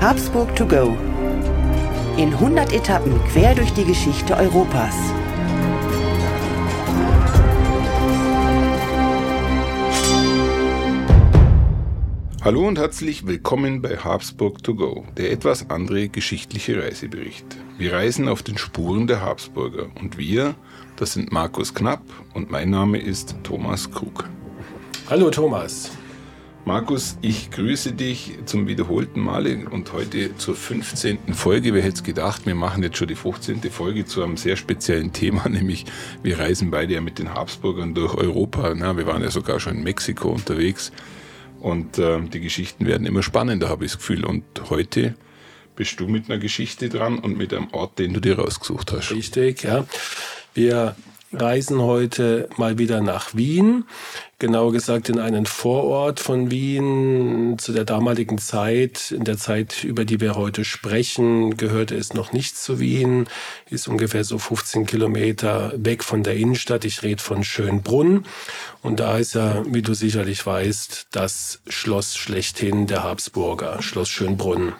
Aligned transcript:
Habsburg 0.00 0.56
to 0.56 0.64
go. 0.64 0.96
In 2.16 2.32
100 2.32 2.72
Etappen 2.72 3.20
quer 3.30 3.54
durch 3.54 3.70
die 3.74 3.84
Geschichte 3.84 4.34
Europas. 4.34 4.94
Hallo 12.42 12.66
und 12.66 12.78
herzlich 12.78 13.26
willkommen 13.26 13.82
bei 13.82 13.98
Habsburg 13.98 14.62
to 14.62 14.74
go, 14.74 15.04
der 15.18 15.32
etwas 15.32 15.68
andere 15.68 16.08
geschichtliche 16.08 16.82
Reisebericht. 16.82 17.44
Wir 17.76 17.92
reisen 17.92 18.26
auf 18.26 18.42
den 18.42 18.56
Spuren 18.56 19.06
der 19.06 19.20
Habsburger 19.20 19.88
und 20.00 20.16
wir, 20.16 20.54
das 20.96 21.12
sind 21.12 21.30
Markus 21.30 21.74
Knapp 21.74 22.00
und 22.32 22.50
mein 22.50 22.70
Name 22.70 22.96
ist 22.96 23.36
Thomas 23.42 23.90
Krug. 23.90 24.30
Hallo 25.10 25.28
Thomas. 25.28 25.90
Markus, 26.66 27.16
ich 27.22 27.50
grüße 27.50 27.92
dich 27.92 28.38
zum 28.44 28.68
wiederholten 28.68 29.20
Male 29.20 29.66
und 29.70 29.92
heute 29.92 30.36
zur 30.36 30.54
15. 30.54 31.34
Folge. 31.34 31.72
Wer 31.72 31.82
hätte 31.82 31.94
es 31.94 32.02
gedacht, 32.02 32.44
wir 32.44 32.54
machen 32.54 32.82
jetzt 32.82 32.98
schon 32.98 33.08
die 33.08 33.14
15. 33.14 33.62
Folge 33.70 34.04
zu 34.04 34.22
einem 34.22 34.36
sehr 34.36 34.56
speziellen 34.56 35.12
Thema, 35.12 35.48
nämlich 35.48 35.86
wir 36.22 36.38
reisen 36.38 36.70
beide 36.70 36.94
ja 36.94 37.00
mit 37.00 37.18
den 37.18 37.32
Habsburgern 37.32 37.94
durch 37.94 38.14
Europa. 38.14 38.74
Na, 38.76 38.96
wir 38.96 39.06
waren 39.06 39.22
ja 39.22 39.30
sogar 39.30 39.58
schon 39.58 39.76
in 39.76 39.82
Mexiko 39.84 40.28
unterwegs 40.28 40.92
und 41.60 41.98
äh, 41.98 42.20
die 42.20 42.40
Geschichten 42.40 42.86
werden 42.86 43.06
immer 43.06 43.22
spannender, 43.22 43.70
habe 43.70 43.86
ich 43.86 43.92
das 43.92 43.98
Gefühl. 43.98 44.24
Und 44.24 44.44
heute 44.68 45.14
bist 45.76 45.98
du 45.98 46.08
mit 46.08 46.30
einer 46.30 46.38
Geschichte 46.38 46.90
dran 46.90 47.18
und 47.18 47.38
mit 47.38 47.54
einem 47.54 47.68
Ort, 47.72 47.98
den 47.98 48.12
du 48.12 48.20
dir 48.20 48.38
rausgesucht 48.38 48.92
hast. 48.92 49.12
Richtig, 49.12 49.62
ja. 49.62 49.86
Wir 50.52 50.94
reisen 51.32 51.80
heute 51.80 52.48
mal 52.56 52.78
wieder 52.78 53.00
nach 53.00 53.34
Wien, 53.34 53.84
genauer 54.38 54.72
gesagt 54.72 55.08
in 55.08 55.18
einen 55.18 55.46
Vorort 55.46 56.18
von 56.18 56.50
Wien. 56.50 57.56
Zu 57.58 57.72
der 57.72 57.84
damaligen 57.84 58.38
Zeit, 58.38 59.12
in 59.12 59.24
der 59.24 59.38
Zeit, 59.38 59.84
über 59.84 60.04
die 60.04 60.20
wir 60.20 60.34
heute 60.34 60.64
sprechen, 60.64 61.56
gehörte 61.56 61.96
es 61.96 62.14
noch 62.14 62.32
nicht 62.32 62.56
zu 62.56 62.80
Wien, 62.80 63.28
ist 63.68 63.86
ungefähr 63.86 64.24
so 64.24 64.38
15 64.38 64.86
Kilometer 64.86 65.72
weg 65.76 66.02
von 66.02 66.22
der 66.22 66.36
Innenstadt. 66.36 66.84
Ich 66.84 67.02
rede 67.02 67.22
von 67.22 67.44
Schönbrunn. 67.44 68.24
Und 68.82 68.98
da 68.98 69.18
ist 69.18 69.34
ja, 69.34 69.62
wie 69.66 69.82
du 69.82 69.94
sicherlich 69.94 70.44
weißt, 70.44 71.08
das 71.12 71.60
Schloss 71.68 72.16
schlechthin 72.16 72.86
der 72.86 73.04
Habsburger, 73.04 73.82
Schloss 73.82 74.08
Schönbrunn. 74.08 74.72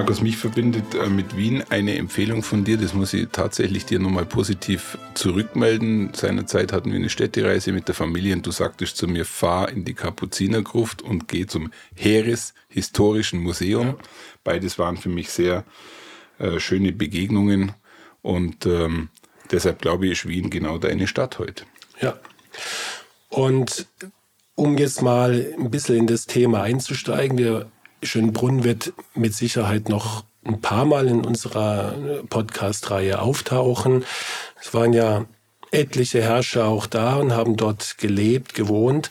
Markus, 0.00 0.22
mich 0.22 0.38
verbindet 0.38 0.94
äh, 0.94 1.10
mit 1.10 1.36
Wien 1.36 1.62
eine 1.68 1.98
Empfehlung 1.98 2.42
von 2.42 2.64
dir. 2.64 2.78
Das 2.78 2.94
muss 2.94 3.12
ich 3.12 3.28
tatsächlich 3.32 3.84
dir 3.84 3.98
nochmal 3.98 4.24
positiv 4.24 4.96
zurückmelden. 5.12 6.14
Seinerzeit 6.14 6.72
hatten 6.72 6.90
wir 6.90 6.98
eine 6.98 7.10
Städtereise 7.10 7.70
mit 7.72 7.86
der 7.86 7.94
Familie 7.94 8.34
und 8.34 8.46
du 8.46 8.50
sagtest 8.50 8.96
zu 8.96 9.06
mir, 9.08 9.26
fahr 9.26 9.68
in 9.68 9.84
die 9.84 9.92
Kapuzinergruft 9.92 11.02
und 11.02 11.28
geh 11.28 11.46
zum 11.46 11.70
Heereshistorischen 11.96 13.40
Museum. 13.40 13.88
Ja. 13.88 13.96
Beides 14.42 14.78
waren 14.78 14.96
für 14.96 15.10
mich 15.10 15.28
sehr 15.28 15.64
äh, 16.38 16.60
schöne 16.60 16.92
Begegnungen 16.92 17.72
und 18.22 18.64
ähm, 18.64 19.10
deshalb 19.50 19.82
glaube 19.82 20.06
ich, 20.06 20.12
ist 20.12 20.26
Wien 20.26 20.48
genau 20.48 20.78
deine 20.78 21.08
Stadt 21.08 21.38
heute. 21.38 21.64
Ja. 22.00 22.18
Und 23.28 23.86
um 24.54 24.78
jetzt 24.78 25.02
mal 25.02 25.54
ein 25.58 25.70
bisschen 25.70 25.96
in 25.96 26.06
das 26.06 26.24
Thema 26.24 26.62
einzusteigen, 26.62 27.36
wir 27.36 27.70
Schönbrunn 28.02 28.64
wird 28.64 28.92
mit 29.14 29.34
Sicherheit 29.34 29.88
noch 29.88 30.24
ein 30.44 30.60
paar 30.60 30.84
Mal 30.84 31.08
in 31.08 31.24
unserer 31.24 31.94
Podcast-Reihe 32.28 33.20
auftauchen. 33.20 34.04
Es 34.60 34.72
waren 34.72 34.92
ja 34.92 35.26
etliche 35.70 36.22
Herrscher 36.22 36.66
auch 36.66 36.86
da 36.86 37.16
und 37.16 37.32
haben 37.32 37.56
dort 37.56 37.98
gelebt, 37.98 38.54
gewohnt. 38.54 39.10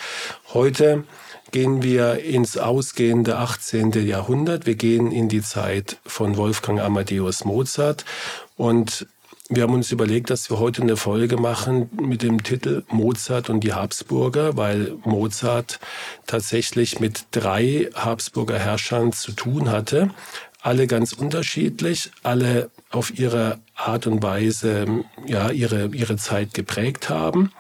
Heute 0.54 1.04
gehen 1.52 1.84
wir 1.84 2.24
ins 2.24 2.58
ausgehende 2.58 3.38
18. 3.38 3.92
Jahrhundert. 4.06 4.66
Wir 4.66 4.76
gehen 4.76 5.12
in 5.12 5.30
die 5.30 5.42
Zeit 5.42 5.98
von 6.06 6.38
Wolfgang 6.38 6.80
Amadeus 6.80 7.46
Mozart 7.46 8.06
und 8.56 9.08
wir 9.52 9.64
haben 9.64 9.74
uns 9.74 9.92
überlegt, 9.92 10.30
dass 10.30 10.52
wir 10.52 10.60
heute 10.60 10.84
eine 10.84 10.96
Folge 10.96 11.38
machen 11.38 11.90
mit 12.00 12.22
dem 12.22 12.44
Titel 12.44 12.84
Mozart 12.90 13.50
und 13.50 13.62
die 13.62 13.74
Habsburger, 13.74 14.56
weil 14.58 14.96
Mozart 15.04 15.80
tatsächlich 16.28 17.00
mit 17.00 17.26
drei 17.32 17.90
Habsburger 17.96 18.60
Herrschern 18.60 19.12
zu 19.12 19.32
tun 19.32 19.72
hatte. 19.72 20.12
Alle 20.62 20.86
ganz 20.86 21.14
unterschiedlich, 21.14 22.12
alle 22.22 22.70
auf 22.92 23.18
ihre 23.18 23.60
Art 23.74 24.06
und 24.06 24.22
Weise 24.22 24.86
ja, 25.26 25.50
ihre, 25.50 25.88
ihre 25.94 26.18
Zeit 26.18 26.54
geprägt 26.54 27.10
haben. 27.10 27.52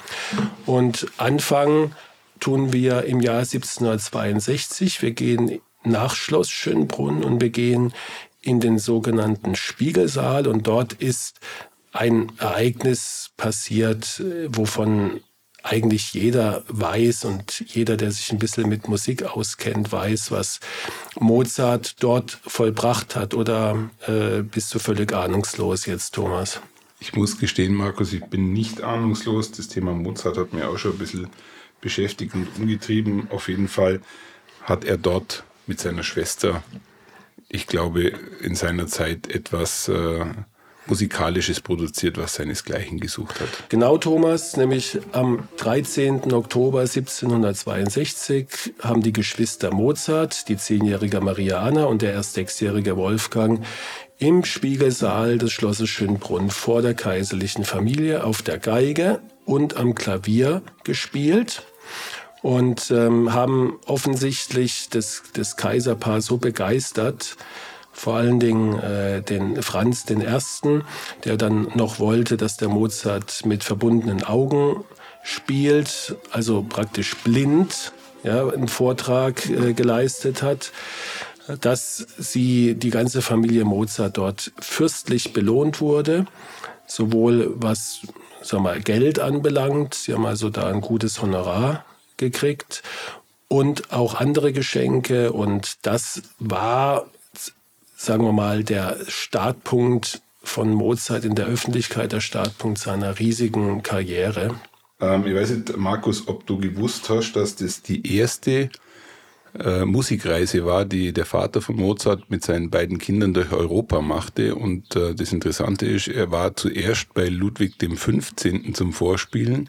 Und 0.67 1.07
anfangen 1.17 1.95
tun 2.39 2.71
wir 2.71 3.05
im 3.05 3.19
Jahr 3.19 3.39
1762. 3.39 5.01
Wir 5.01 5.11
gehen 5.11 5.59
nach 5.83 6.13
Schloss 6.13 6.51
Schönbrunn 6.51 7.23
und 7.23 7.41
wir 7.41 7.49
gehen 7.49 7.93
in 8.41 8.59
den 8.59 8.79
sogenannten 8.79 9.55
Spiegelsaal 9.55 10.47
und 10.47 10.67
dort 10.67 10.93
ist 10.93 11.39
ein 11.91 12.31
Ereignis 12.37 13.31
passiert, 13.37 14.23
wovon 14.47 15.21
eigentlich 15.63 16.13
jeder 16.13 16.63
weiß 16.67 17.25
und 17.25 17.63
jeder, 17.67 17.97
der 17.97 18.11
sich 18.11 18.31
ein 18.31 18.39
bisschen 18.39 18.69
mit 18.69 18.87
Musik 18.87 19.23
auskennt, 19.23 19.91
weiß, 19.91 20.31
was 20.31 20.59
Mozart 21.19 22.01
dort 22.01 22.39
vollbracht 22.45 23.15
hat. 23.15 23.33
Oder 23.33 23.89
äh, 24.07 24.41
bist 24.41 24.73
du 24.73 24.79
völlig 24.79 25.13
ahnungslos 25.13 25.85
jetzt, 25.85 26.15
Thomas? 26.15 26.61
Ich 26.99 27.13
muss 27.13 27.37
gestehen, 27.37 27.73
Markus, 27.75 28.13
ich 28.13 28.25
bin 28.25 28.53
nicht 28.53 28.81
ahnungslos. 28.81 29.51
Das 29.51 29.67
Thema 29.67 29.93
Mozart 29.93 30.37
hat 30.37 30.53
mir 30.53 30.69
auch 30.69 30.77
schon 30.77 30.93
ein 30.93 30.97
bisschen 30.97 31.27
beschäftigt 31.81 32.33
und 32.33 32.47
umgetrieben. 32.57 33.27
Auf 33.31 33.47
jeden 33.47 33.67
Fall 33.67 34.01
hat 34.63 34.83
er 34.85 34.97
dort 34.97 35.43
mit 35.67 35.79
seiner 35.79 36.03
Schwester, 36.03 36.63
ich 37.47 37.67
glaube, 37.67 38.13
in 38.41 38.55
seiner 38.55 38.87
Zeit 38.87 39.27
etwas 39.27 39.87
äh, 39.87 40.25
Musikalisches 40.89 41.61
produziert, 41.61 42.17
was 42.17 42.35
seinesgleichen 42.35 42.99
gesucht 42.99 43.39
hat. 43.39 43.47
Genau, 43.69 43.97
Thomas, 43.97 44.57
nämlich 44.57 44.99
am 45.11 45.47
13. 45.57 46.33
Oktober 46.33 46.81
1762 46.81 48.73
haben 48.81 49.01
die 49.01 49.13
Geschwister 49.13 49.73
Mozart, 49.73 50.49
die 50.49 50.57
zehnjährige 50.57 51.21
Mariana 51.21 51.85
und 51.85 52.01
der 52.01 52.13
erst 52.13 52.33
sechsjährige 52.33 52.97
Wolfgang 52.97 53.63
im 54.17 54.43
Spiegelsaal 54.43 55.37
des 55.37 55.53
Schlosses 55.53 55.89
Schönbrunn 55.89 56.49
vor 56.49 56.81
der 56.81 56.93
kaiserlichen 56.93 57.63
Familie 57.63 58.25
auf 58.25 58.41
der 58.41 58.57
Geige 58.57 59.21
und 59.45 59.77
am 59.77 59.95
Klavier 59.95 60.61
gespielt 60.83 61.63
und 62.41 62.91
ähm, 62.91 63.33
haben 63.33 63.79
offensichtlich 63.85 64.89
das, 64.89 65.23
das 65.33 65.57
Kaiserpaar 65.57 66.21
so 66.21 66.37
begeistert, 66.37 67.37
vor 67.99 68.15
allen 68.15 68.39
Dingen 68.39 68.79
äh, 68.79 69.21
den 69.21 69.61
Franz 69.61 70.05
den 70.05 70.21
Ersten, 70.21 70.85
der 71.25 71.35
dann 71.35 71.67
noch 71.75 71.99
wollte, 71.99 72.37
dass 72.37 72.55
der 72.55 72.69
Mozart 72.69 73.45
mit 73.45 73.65
verbundenen 73.65 74.23
Augen 74.23 74.85
spielt, 75.21 76.15
also 76.31 76.63
praktisch 76.63 77.17
blind, 77.17 77.91
ja, 78.23 78.47
einen 78.47 78.69
Vortrag 78.69 79.49
äh, 79.49 79.73
geleistet 79.73 80.41
hat, 80.41 80.71
dass 81.59 82.07
sie 82.17 82.75
die 82.75 82.89
ganze 82.89 83.21
Familie 83.21 83.65
Mozart 83.65 84.17
dort 84.17 84.53
fürstlich 84.61 85.33
belohnt 85.33 85.81
wurde, 85.81 86.25
sowohl 86.87 87.51
was 87.55 87.99
sag 88.41 88.61
mal, 88.61 88.79
Geld 88.79 89.19
anbelangt, 89.19 89.93
sie 89.93 90.13
haben 90.13 90.25
also 90.25 90.49
da 90.49 90.69
ein 90.69 90.79
gutes 90.79 91.21
Honorar 91.21 91.83
gekriegt 92.15 92.81
und 93.49 93.91
auch 93.91 94.15
andere 94.15 94.53
Geschenke 94.53 95.33
und 95.33 95.85
das 95.85 96.21
war 96.39 97.07
sagen 97.99 98.23
wir 98.23 98.31
mal, 98.31 98.63
der 98.63 98.97
Startpunkt 99.09 100.21
von 100.41 100.73
Mozart 100.73 101.25
in 101.25 101.35
der 101.35 101.47
Öffentlichkeit, 101.47 102.13
der 102.13 102.21
Startpunkt 102.21 102.79
seiner 102.79 103.19
riesigen 103.19 103.83
Karriere. 103.83 104.55
Ähm, 105.01 105.27
ich 105.27 105.35
weiß 105.35 105.49
nicht, 105.49 105.75
Markus, 105.75 106.25
ob 106.29 106.47
du 106.47 106.57
gewusst 106.57 107.09
hast, 107.09 107.33
dass 107.33 107.57
das 107.57 107.81
die 107.81 108.15
erste 108.15 108.69
äh, 109.59 109.83
Musikreise 109.83 110.65
war, 110.65 110.85
die 110.85 111.11
der 111.11 111.25
Vater 111.25 111.61
von 111.61 111.75
Mozart 111.75 112.29
mit 112.29 112.41
seinen 112.41 112.69
beiden 112.69 112.99
Kindern 112.99 113.33
durch 113.33 113.51
Europa 113.51 113.99
machte. 113.99 114.55
Und 114.55 114.95
äh, 114.95 115.13
das 115.13 115.33
Interessante 115.33 115.85
ist, 115.85 116.07
er 116.07 116.31
war 116.31 116.55
zuerst 116.55 117.13
bei 117.13 117.27
Ludwig 117.27 117.79
dem 117.79 117.97
15. 117.97 118.75
zum 118.75 118.93
Vorspielen, 118.93 119.67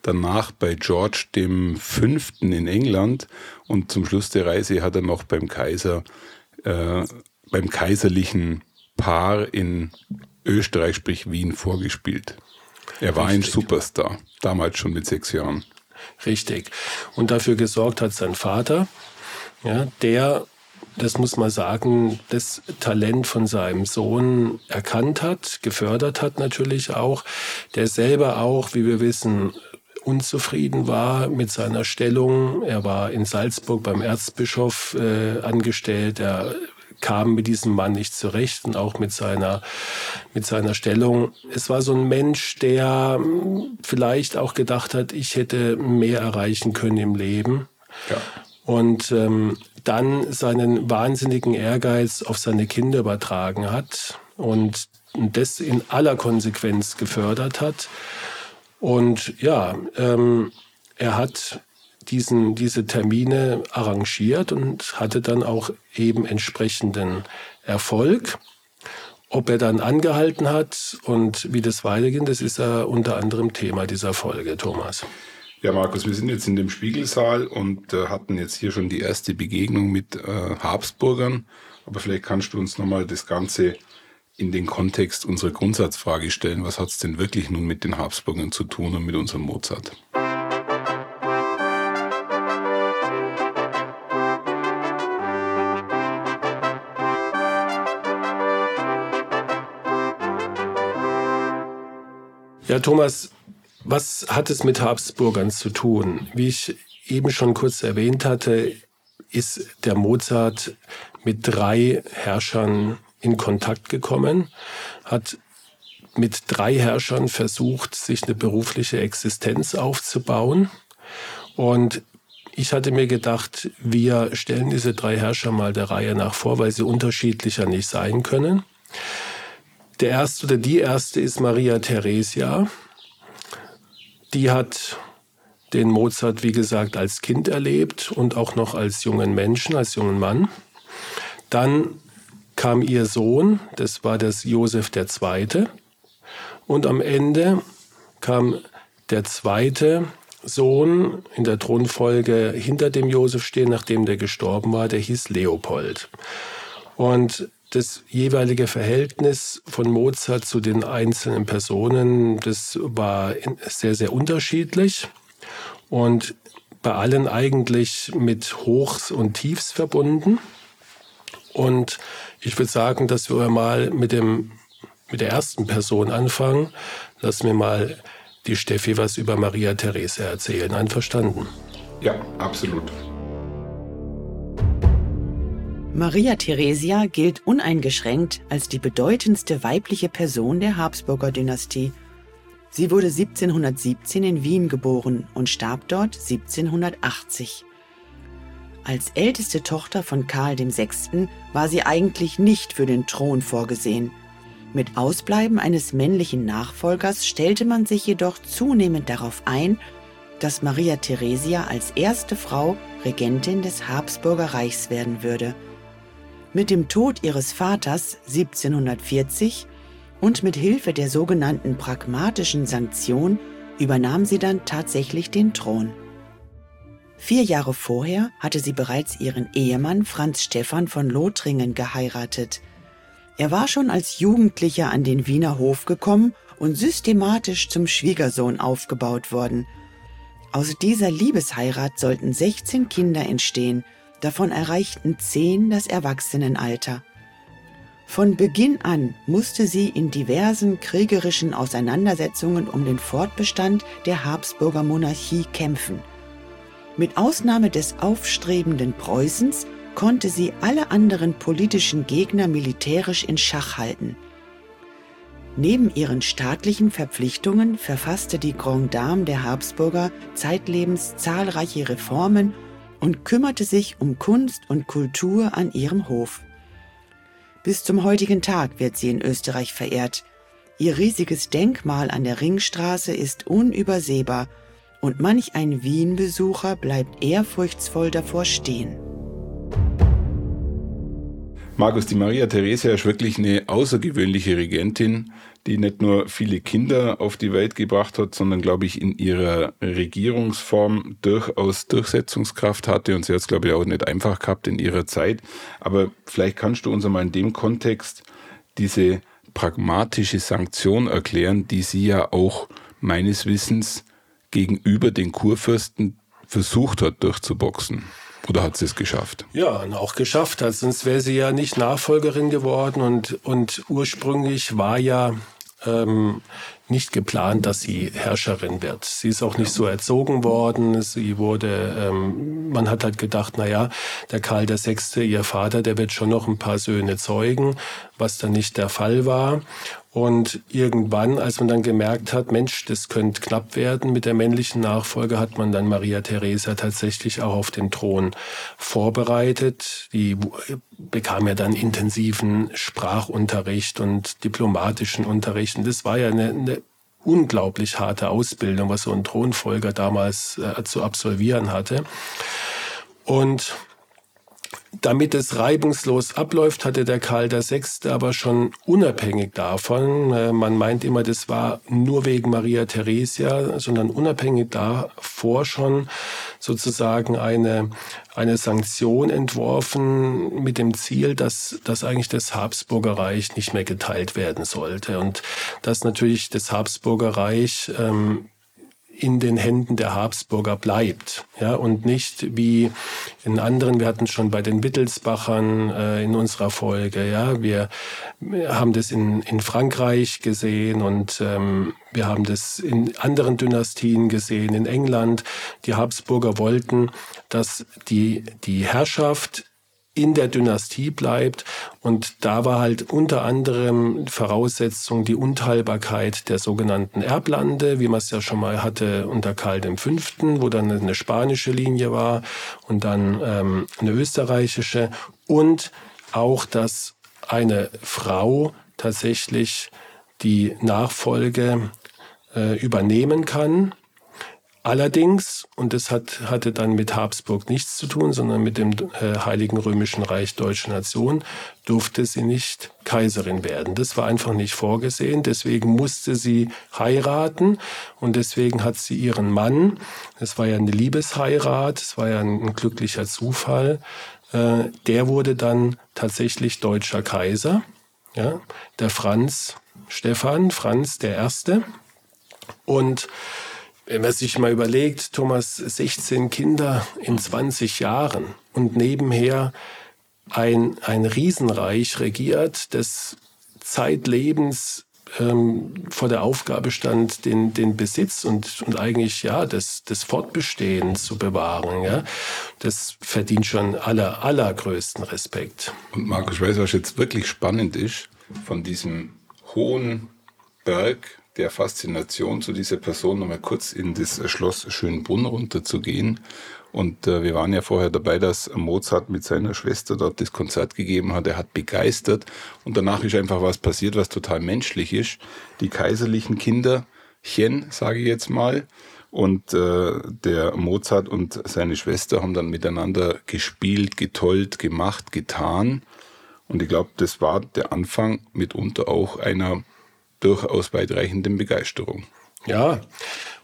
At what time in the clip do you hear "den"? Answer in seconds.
84.52-84.66, 87.84-87.96, 135.72-135.88, 160.60-160.84, 202.84-203.06, 225.30-225.52, 235.04-235.26, 252.84-252.98, 315.10-315.32, 347.70-347.90, 389.40-389.56, 394.62-394.82, 477.44-477.74, 477.74-477.96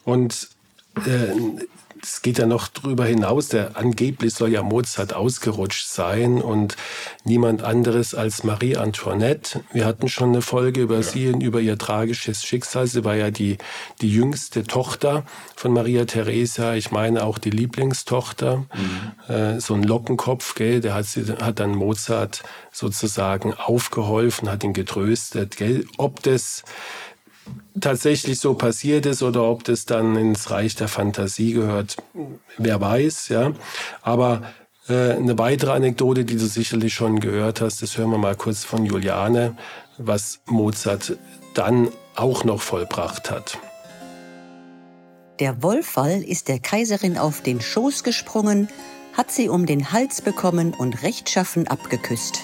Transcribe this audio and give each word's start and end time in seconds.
und 0.05 0.49
äh, 0.97 1.67
es 2.03 2.21
geht 2.21 2.39
ja 2.39 2.47
noch 2.47 2.69
darüber 2.69 3.05
hinaus, 3.05 3.49
der 3.49 3.77
angeblich 3.77 4.35
soll 4.35 4.51
ja 4.51 4.63
Mozart 4.63 5.15
ausgerutscht 5.15 5.87
sein 5.87 6.43
und 6.43 6.77
niemand 7.25 7.63
anderes 7.63 8.15
als 8.15 8.43
Marie 8.43 8.77
Antoinette. 8.77 9.63
Wir 9.73 9.87
hatten 9.87 10.09
schon 10.09 10.31
eine 10.31 10.43
Folge 10.43 10.83
über 10.83 10.97
ja. 10.97 11.03
sie 11.03 11.29
und 11.29 11.43
über 11.43 11.61
ihr 11.61 11.79
tragisches 11.79 12.43
Schicksal. 12.45 12.89
Sie 12.89 13.05
war 13.05 13.15
ja 13.15 13.31
die, 13.31 13.57
die 14.01 14.13
jüngste 14.13 14.65
Tochter 14.65 15.25
von 15.55 15.73
Maria 15.73 16.05
Theresia, 16.05 16.75
ich 16.75 16.91
meine 16.91 17.25
auch 17.25 17.39
die 17.39 17.51
Lieblingstochter. 17.51 18.67
Mhm. 18.75 19.35
Äh, 19.35 19.61
so 19.61 19.75
ein 19.75 19.85
Lockenkopf, 19.85 20.57
gell, 20.57 20.81
der 20.81 20.95
hat, 20.95 21.07
sie, 21.07 21.25
hat 21.41 21.61
dann 21.61 21.71
Mozart 21.71 22.43
sozusagen 22.73 23.55
aufgeholfen, 23.55 24.51
hat 24.51 24.65
ihn 24.65 24.73
getröstet. 24.73 25.57
Gell. 25.57 25.87
Ob 25.99 26.23
das 26.23 26.65
tatsächlich 27.81 28.39
so 28.39 28.55
passiert 28.55 29.07
ist 29.07 29.23
oder 29.23 29.45
ob 29.45 29.65
das 29.65 29.85
dann 29.85 30.17
ins 30.17 30.51
Reich 30.51 30.75
der 30.75 30.89
Fantasie 30.89 31.53
gehört, 31.53 31.97
wer 32.59 32.81
weiß, 32.81 33.29
ja. 33.29 33.53
Aber 34.03 34.43
äh, 34.89 35.13
eine 35.13 35.39
weitere 35.39 35.73
Anekdote, 35.73 36.25
die 36.25 36.37
du 36.37 36.47
sicherlich 36.47 36.95
schon 36.95 37.21
gehört 37.21 37.61
hast, 37.61 37.83
das 37.83 37.97
hören 37.97 38.11
wir 38.11 38.19
mal 38.19 38.37
kurz 38.37 38.65
von 38.65 38.85
Juliane, 38.85 39.57
was 39.99 40.41
Mozart 40.47 41.17
dann 41.55 41.89
auch 42.15 42.45
noch 42.45 42.61
vollbracht 42.61 43.31
hat. 43.31 43.59
Der 45.41 45.63
Wollfall 45.63 46.23
ist 46.23 46.49
der 46.49 46.61
Kaiserin 46.61 47.19
auf 47.19 47.41
den 47.41 47.61
Schoß 47.61 48.05
gesprungen, 48.05 48.69
hat 49.17 49.31
sie 49.31 49.49
um 49.49 49.67
den 49.67 49.93
Hals 49.93 50.23
bekommen 50.23 50.75
und 50.75 51.03
rechtschaffen 51.03 51.67
abgeküsst. 51.67 52.41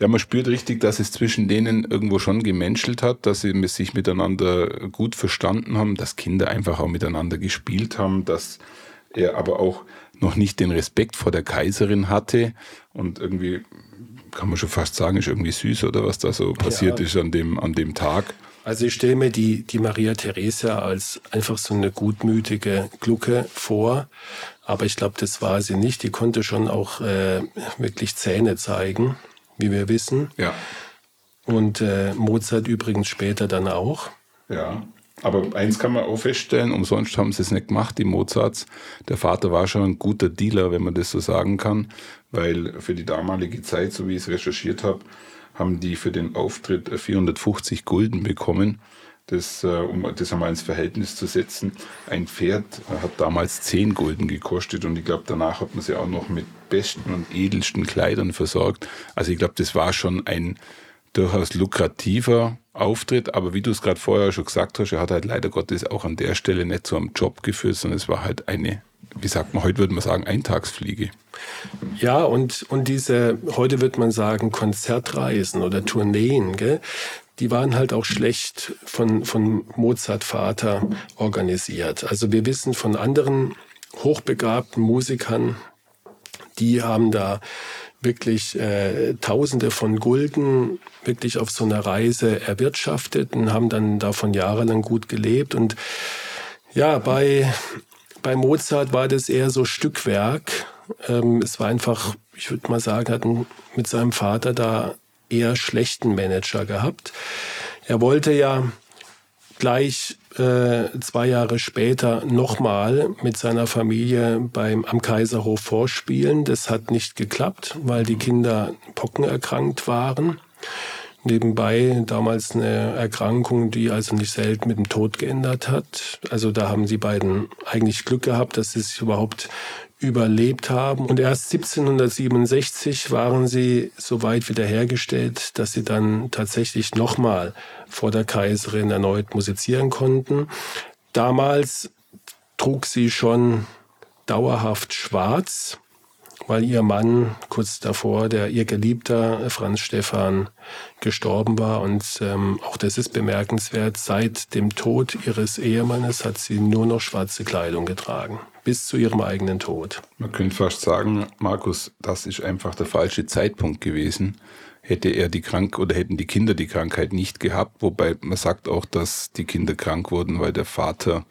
Ja, 0.00 0.08
man 0.08 0.18
spürt 0.18 0.48
richtig, 0.48 0.80
dass 0.80 0.98
es 0.98 1.12
zwischen 1.12 1.46
denen 1.46 1.84
irgendwo 1.84 2.18
schon 2.18 2.42
gemenschelt 2.42 3.02
hat, 3.02 3.26
dass 3.26 3.42
sie 3.42 3.52
sich 3.68 3.92
miteinander 3.92 4.88
gut 4.88 5.14
verstanden 5.14 5.76
haben, 5.76 5.94
dass 5.94 6.16
Kinder 6.16 6.48
einfach 6.48 6.80
auch 6.80 6.88
miteinander 6.88 7.36
gespielt 7.36 7.98
haben, 7.98 8.24
dass 8.24 8.58
er 9.14 9.36
aber 9.36 9.60
auch 9.60 9.84
noch 10.18 10.36
nicht 10.36 10.58
den 10.58 10.70
Respekt 10.70 11.16
vor 11.16 11.30
der 11.30 11.42
Kaiserin 11.42 12.08
hatte 12.08 12.54
und 12.94 13.18
irgendwie 13.18 13.60
kann 14.30 14.48
man 14.48 14.56
schon 14.56 14.70
fast 14.70 14.94
sagen, 14.94 15.18
ist 15.18 15.28
irgendwie 15.28 15.52
süß 15.52 15.84
oder 15.84 16.04
was 16.06 16.18
da 16.18 16.32
so 16.32 16.54
passiert 16.54 16.98
ja. 16.98 17.04
ist 17.04 17.16
an 17.16 17.30
dem, 17.30 17.60
an 17.60 17.74
dem 17.74 17.94
Tag. 17.94 18.32
Also 18.64 18.86
ich 18.86 18.94
stelle 18.94 19.16
mir 19.16 19.30
die, 19.30 19.64
die 19.64 19.78
Maria 19.78 20.14
Theresia 20.14 20.78
als 20.78 21.20
einfach 21.30 21.58
so 21.58 21.74
eine 21.74 21.90
gutmütige 21.90 22.88
Glucke 23.00 23.46
vor, 23.52 24.08
aber 24.64 24.86
ich 24.86 24.96
glaube, 24.96 25.16
das 25.18 25.42
war 25.42 25.60
sie 25.60 25.76
nicht. 25.76 26.02
Die 26.02 26.10
konnte 26.10 26.42
schon 26.42 26.68
auch 26.68 27.00
äh, 27.00 27.42
wirklich 27.78 28.16
Zähne 28.16 28.56
zeigen 28.56 29.16
wie 29.60 29.70
wir 29.70 29.88
wissen. 29.88 30.30
Ja. 30.36 30.54
Und 31.46 31.80
äh, 31.80 32.14
Mozart 32.14 32.68
übrigens 32.68 33.08
später 33.08 33.48
dann 33.48 33.68
auch. 33.68 34.10
Ja. 34.48 34.82
Aber 35.22 35.54
eins 35.54 35.78
kann 35.78 35.92
man 35.92 36.04
auch 36.04 36.16
feststellen, 36.16 36.72
umsonst 36.72 37.18
haben 37.18 37.32
sie 37.32 37.42
es 37.42 37.50
nicht 37.50 37.68
gemacht, 37.68 37.98
die 37.98 38.04
Mozarts. 38.04 38.66
Der 39.08 39.16
Vater 39.16 39.52
war 39.52 39.66
schon 39.66 39.82
ein 39.82 39.98
guter 39.98 40.28
Dealer, 40.28 40.72
wenn 40.72 40.82
man 40.82 40.94
das 40.94 41.10
so 41.10 41.20
sagen 41.20 41.58
kann, 41.58 41.88
weil 42.30 42.80
für 42.80 42.94
die 42.94 43.04
damalige 43.04 43.60
Zeit, 43.60 43.92
so 43.92 44.08
wie 44.08 44.12
ich 44.16 44.22
es 44.22 44.28
recherchiert 44.28 44.82
habe, 44.82 45.00
haben 45.54 45.78
die 45.78 45.96
für 45.96 46.10
den 46.10 46.36
Auftritt 46.36 46.88
450 46.88 47.84
Gulden 47.84 48.22
bekommen. 48.22 48.80
Das, 49.30 49.62
äh, 49.62 49.68
um 49.68 50.12
das 50.14 50.32
einmal 50.32 50.50
ins 50.50 50.62
Verhältnis 50.62 51.14
zu 51.14 51.26
setzen, 51.26 51.72
ein 52.08 52.26
Pferd 52.26 52.64
hat 53.02 53.12
damals 53.18 53.60
10 53.62 53.94
Gulden 53.94 54.26
gekostet 54.26 54.84
und 54.84 54.98
ich 54.98 55.04
glaube, 55.04 55.22
danach 55.26 55.60
hat 55.60 55.74
man 55.74 55.82
sie 55.82 55.94
auch 55.94 56.08
noch 56.08 56.28
mit 56.28 56.46
besten 56.68 57.14
und 57.14 57.26
edelsten 57.32 57.86
Kleidern 57.86 58.32
versorgt. 58.32 58.88
Also 59.14 59.30
ich 59.30 59.38
glaube, 59.38 59.54
das 59.56 59.74
war 59.74 59.92
schon 59.92 60.26
ein 60.26 60.58
durchaus 61.12 61.54
lukrativer 61.54 62.58
Auftritt, 62.72 63.34
aber 63.34 63.52
wie 63.52 63.62
du 63.62 63.70
es 63.70 63.82
gerade 63.82 64.00
vorher 64.00 64.32
schon 64.32 64.44
gesagt 64.44 64.78
hast, 64.78 64.92
er 64.92 65.00
hat 65.00 65.10
halt 65.10 65.24
leider 65.24 65.48
Gottes 65.48 65.84
auch 65.84 66.04
an 66.04 66.16
der 66.16 66.34
Stelle 66.34 66.64
nicht 66.64 66.86
zu 66.86 66.96
einem 66.96 67.12
Job 67.14 67.42
geführt, 67.42 67.76
sondern 67.76 67.98
es 67.98 68.08
war 68.08 68.24
halt 68.24 68.48
eine, 68.48 68.82
wie 69.16 69.28
sagt 69.28 69.54
man, 69.54 69.62
heute 69.64 69.78
würde 69.78 69.92
man 69.92 70.02
sagen, 70.02 70.24
Eintagsfliege. 70.24 71.10
Ja, 71.98 72.24
und, 72.24 72.64
und 72.68 72.88
diese, 72.88 73.38
heute 73.56 73.80
würde 73.80 73.98
man 73.98 74.10
sagen, 74.10 74.50
Konzertreisen 74.50 75.62
oder 75.62 75.84
Tourneen, 75.84 76.56
gell? 76.56 76.80
Die 77.40 77.50
waren 77.50 77.74
halt 77.74 77.92
auch 77.92 78.04
schlecht 78.04 78.74
von, 78.84 79.24
von 79.24 79.64
Mozart 79.74 80.24
Vater 80.24 80.86
organisiert. 81.16 82.04
Also 82.04 82.30
wir 82.30 82.44
wissen 82.44 82.74
von 82.74 82.96
anderen 82.96 83.56
hochbegabten 83.96 84.82
Musikern, 84.82 85.56
die 86.58 86.82
haben 86.82 87.10
da 87.10 87.40
wirklich 88.02 88.58
äh, 88.58 89.14
Tausende 89.20 89.70
von 89.70 89.98
Gulden 89.98 90.78
wirklich 91.04 91.38
auf 91.38 91.50
so 91.50 91.64
einer 91.64 91.80
Reise 91.80 92.40
erwirtschaftet 92.40 93.34
und 93.34 93.52
haben 93.52 93.68
dann 93.68 93.98
davon 93.98 94.34
jahrelang 94.34 94.82
gut 94.82 95.08
gelebt. 95.08 95.54
Und 95.54 95.76
ja, 96.74 96.98
bei, 96.98 97.52
bei 98.22 98.36
Mozart 98.36 98.92
war 98.92 99.08
das 99.08 99.28
eher 99.28 99.50
so 99.50 99.64
Stückwerk. 99.64 100.66
Ähm, 101.08 101.40
es 101.42 101.58
war 101.60 101.68
einfach, 101.68 102.14
ich 102.34 102.50
würde 102.50 102.70
mal 102.70 102.80
sagen, 102.80 103.12
hat 103.12 103.24
mit 103.76 103.86
seinem 103.86 104.12
Vater 104.12 104.52
da 104.52 104.94
eher 105.30 105.56
schlechten 105.56 106.14
Manager 106.14 106.64
gehabt. 106.64 107.12
Er 107.86 108.00
wollte 108.00 108.32
ja 108.32 108.70
gleich 109.58 110.16
äh, 110.36 110.98
zwei 111.00 111.26
Jahre 111.26 111.58
später 111.58 112.24
nochmal 112.24 113.10
mit 113.22 113.36
seiner 113.36 113.66
Familie 113.66 114.40
beim, 114.40 114.84
am 114.84 115.02
Kaiserhof 115.02 115.60
vorspielen. 115.60 116.44
Das 116.44 116.70
hat 116.70 116.90
nicht 116.90 117.16
geklappt, 117.16 117.76
weil 117.82 118.04
die 118.04 118.16
Kinder 118.16 118.74
pockenerkrankt 118.94 119.86
waren. 119.86 120.40
Nebenbei 121.22 122.02
damals 122.06 122.52
eine 122.52 122.94
Erkrankung, 122.96 123.70
die 123.70 123.90
also 123.90 124.14
nicht 124.16 124.32
selten 124.32 124.68
mit 124.68 124.78
dem 124.78 124.88
Tod 124.88 125.18
geändert 125.18 125.68
hat. 125.68 126.18
Also 126.30 126.50
da 126.50 126.70
haben 126.70 126.86
die 126.86 126.96
beiden 126.96 127.48
eigentlich 127.66 128.06
Glück 128.06 128.22
gehabt, 128.22 128.56
dass 128.56 128.72
sie 128.72 128.80
sich 128.80 129.02
überhaupt 129.02 129.50
überlebt 130.00 130.70
haben. 130.70 131.06
Und 131.06 131.20
erst 131.20 131.52
1767 131.52 133.10
waren 133.10 133.46
sie 133.46 133.92
so 133.96 134.22
weit 134.22 134.48
wiederhergestellt, 134.48 135.58
dass 135.58 135.72
sie 135.72 135.84
dann 135.84 136.30
tatsächlich 136.30 136.94
nochmal 136.94 137.54
vor 137.88 138.10
der 138.10 138.24
Kaiserin 138.24 138.90
erneut 138.90 139.34
musizieren 139.34 139.90
konnten. 139.90 140.48
Damals 141.12 141.90
trug 142.56 142.86
sie 142.86 143.10
schon 143.10 143.66
dauerhaft 144.26 144.94
schwarz, 144.94 145.78
weil 146.50 146.64
ihr 146.64 146.82
Mann 146.82 147.36
kurz 147.48 147.78
davor, 147.78 148.28
der 148.28 148.48
ihr 148.48 148.64
Geliebter 148.64 149.48
Franz 149.50 149.78
Stephan, 149.78 150.50
gestorben 151.00 151.60
war. 151.60 151.80
Und 151.80 152.18
ähm, 152.20 152.58
auch 152.66 152.76
das 152.76 152.98
ist 152.98 153.12
bemerkenswert. 153.12 153.96
Seit 153.96 154.52
dem 154.52 154.70
Tod 154.70 155.16
ihres 155.24 155.58
Ehemannes 155.58 156.24
hat 156.24 156.38
sie 156.38 156.58
nur 156.58 156.86
noch 156.86 157.00
schwarze 157.00 157.44
Kleidung 157.44 157.86
getragen 157.86 158.40
bis 158.64 158.86
zu 158.88 158.96
ihrem 158.96 159.20
eigenen 159.20 159.60
Tod. 159.60 160.02
Man 160.18 160.32
könnte 160.32 160.56
fast 160.56 160.80
sagen, 160.80 161.28
Markus, 161.38 161.92
das 162.00 162.26
ist 162.26 162.42
einfach 162.42 162.74
der 162.74 162.86
falsche 162.86 163.26
Zeitpunkt 163.26 163.80
gewesen. 163.80 164.36
Hätte 164.82 165.08
er 165.08 165.28
die 165.28 165.42
Krank 165.42 165.78
oder 165.78 165.94
hätten 165.94 166.16
die 166.16 166.26
Kinder 166.26 166.54
die 166.54 166.66
Krankheit 166.66 167.12
nicht 167.12 167.38
gehabt, 167.38 167.80
wobei 167.80 168.16
man 168.22 168.36
sagt 168.36 168.68
auch, 168.68 168.84
dass 168.84 169.30
die 169.30 169.44
Kinder 169.44 169.76
krank 169.76 170.10
wurden, 170.10 170.40
weil 170.40 170.52
der 170.52 170.64
Vater 170.64 171.24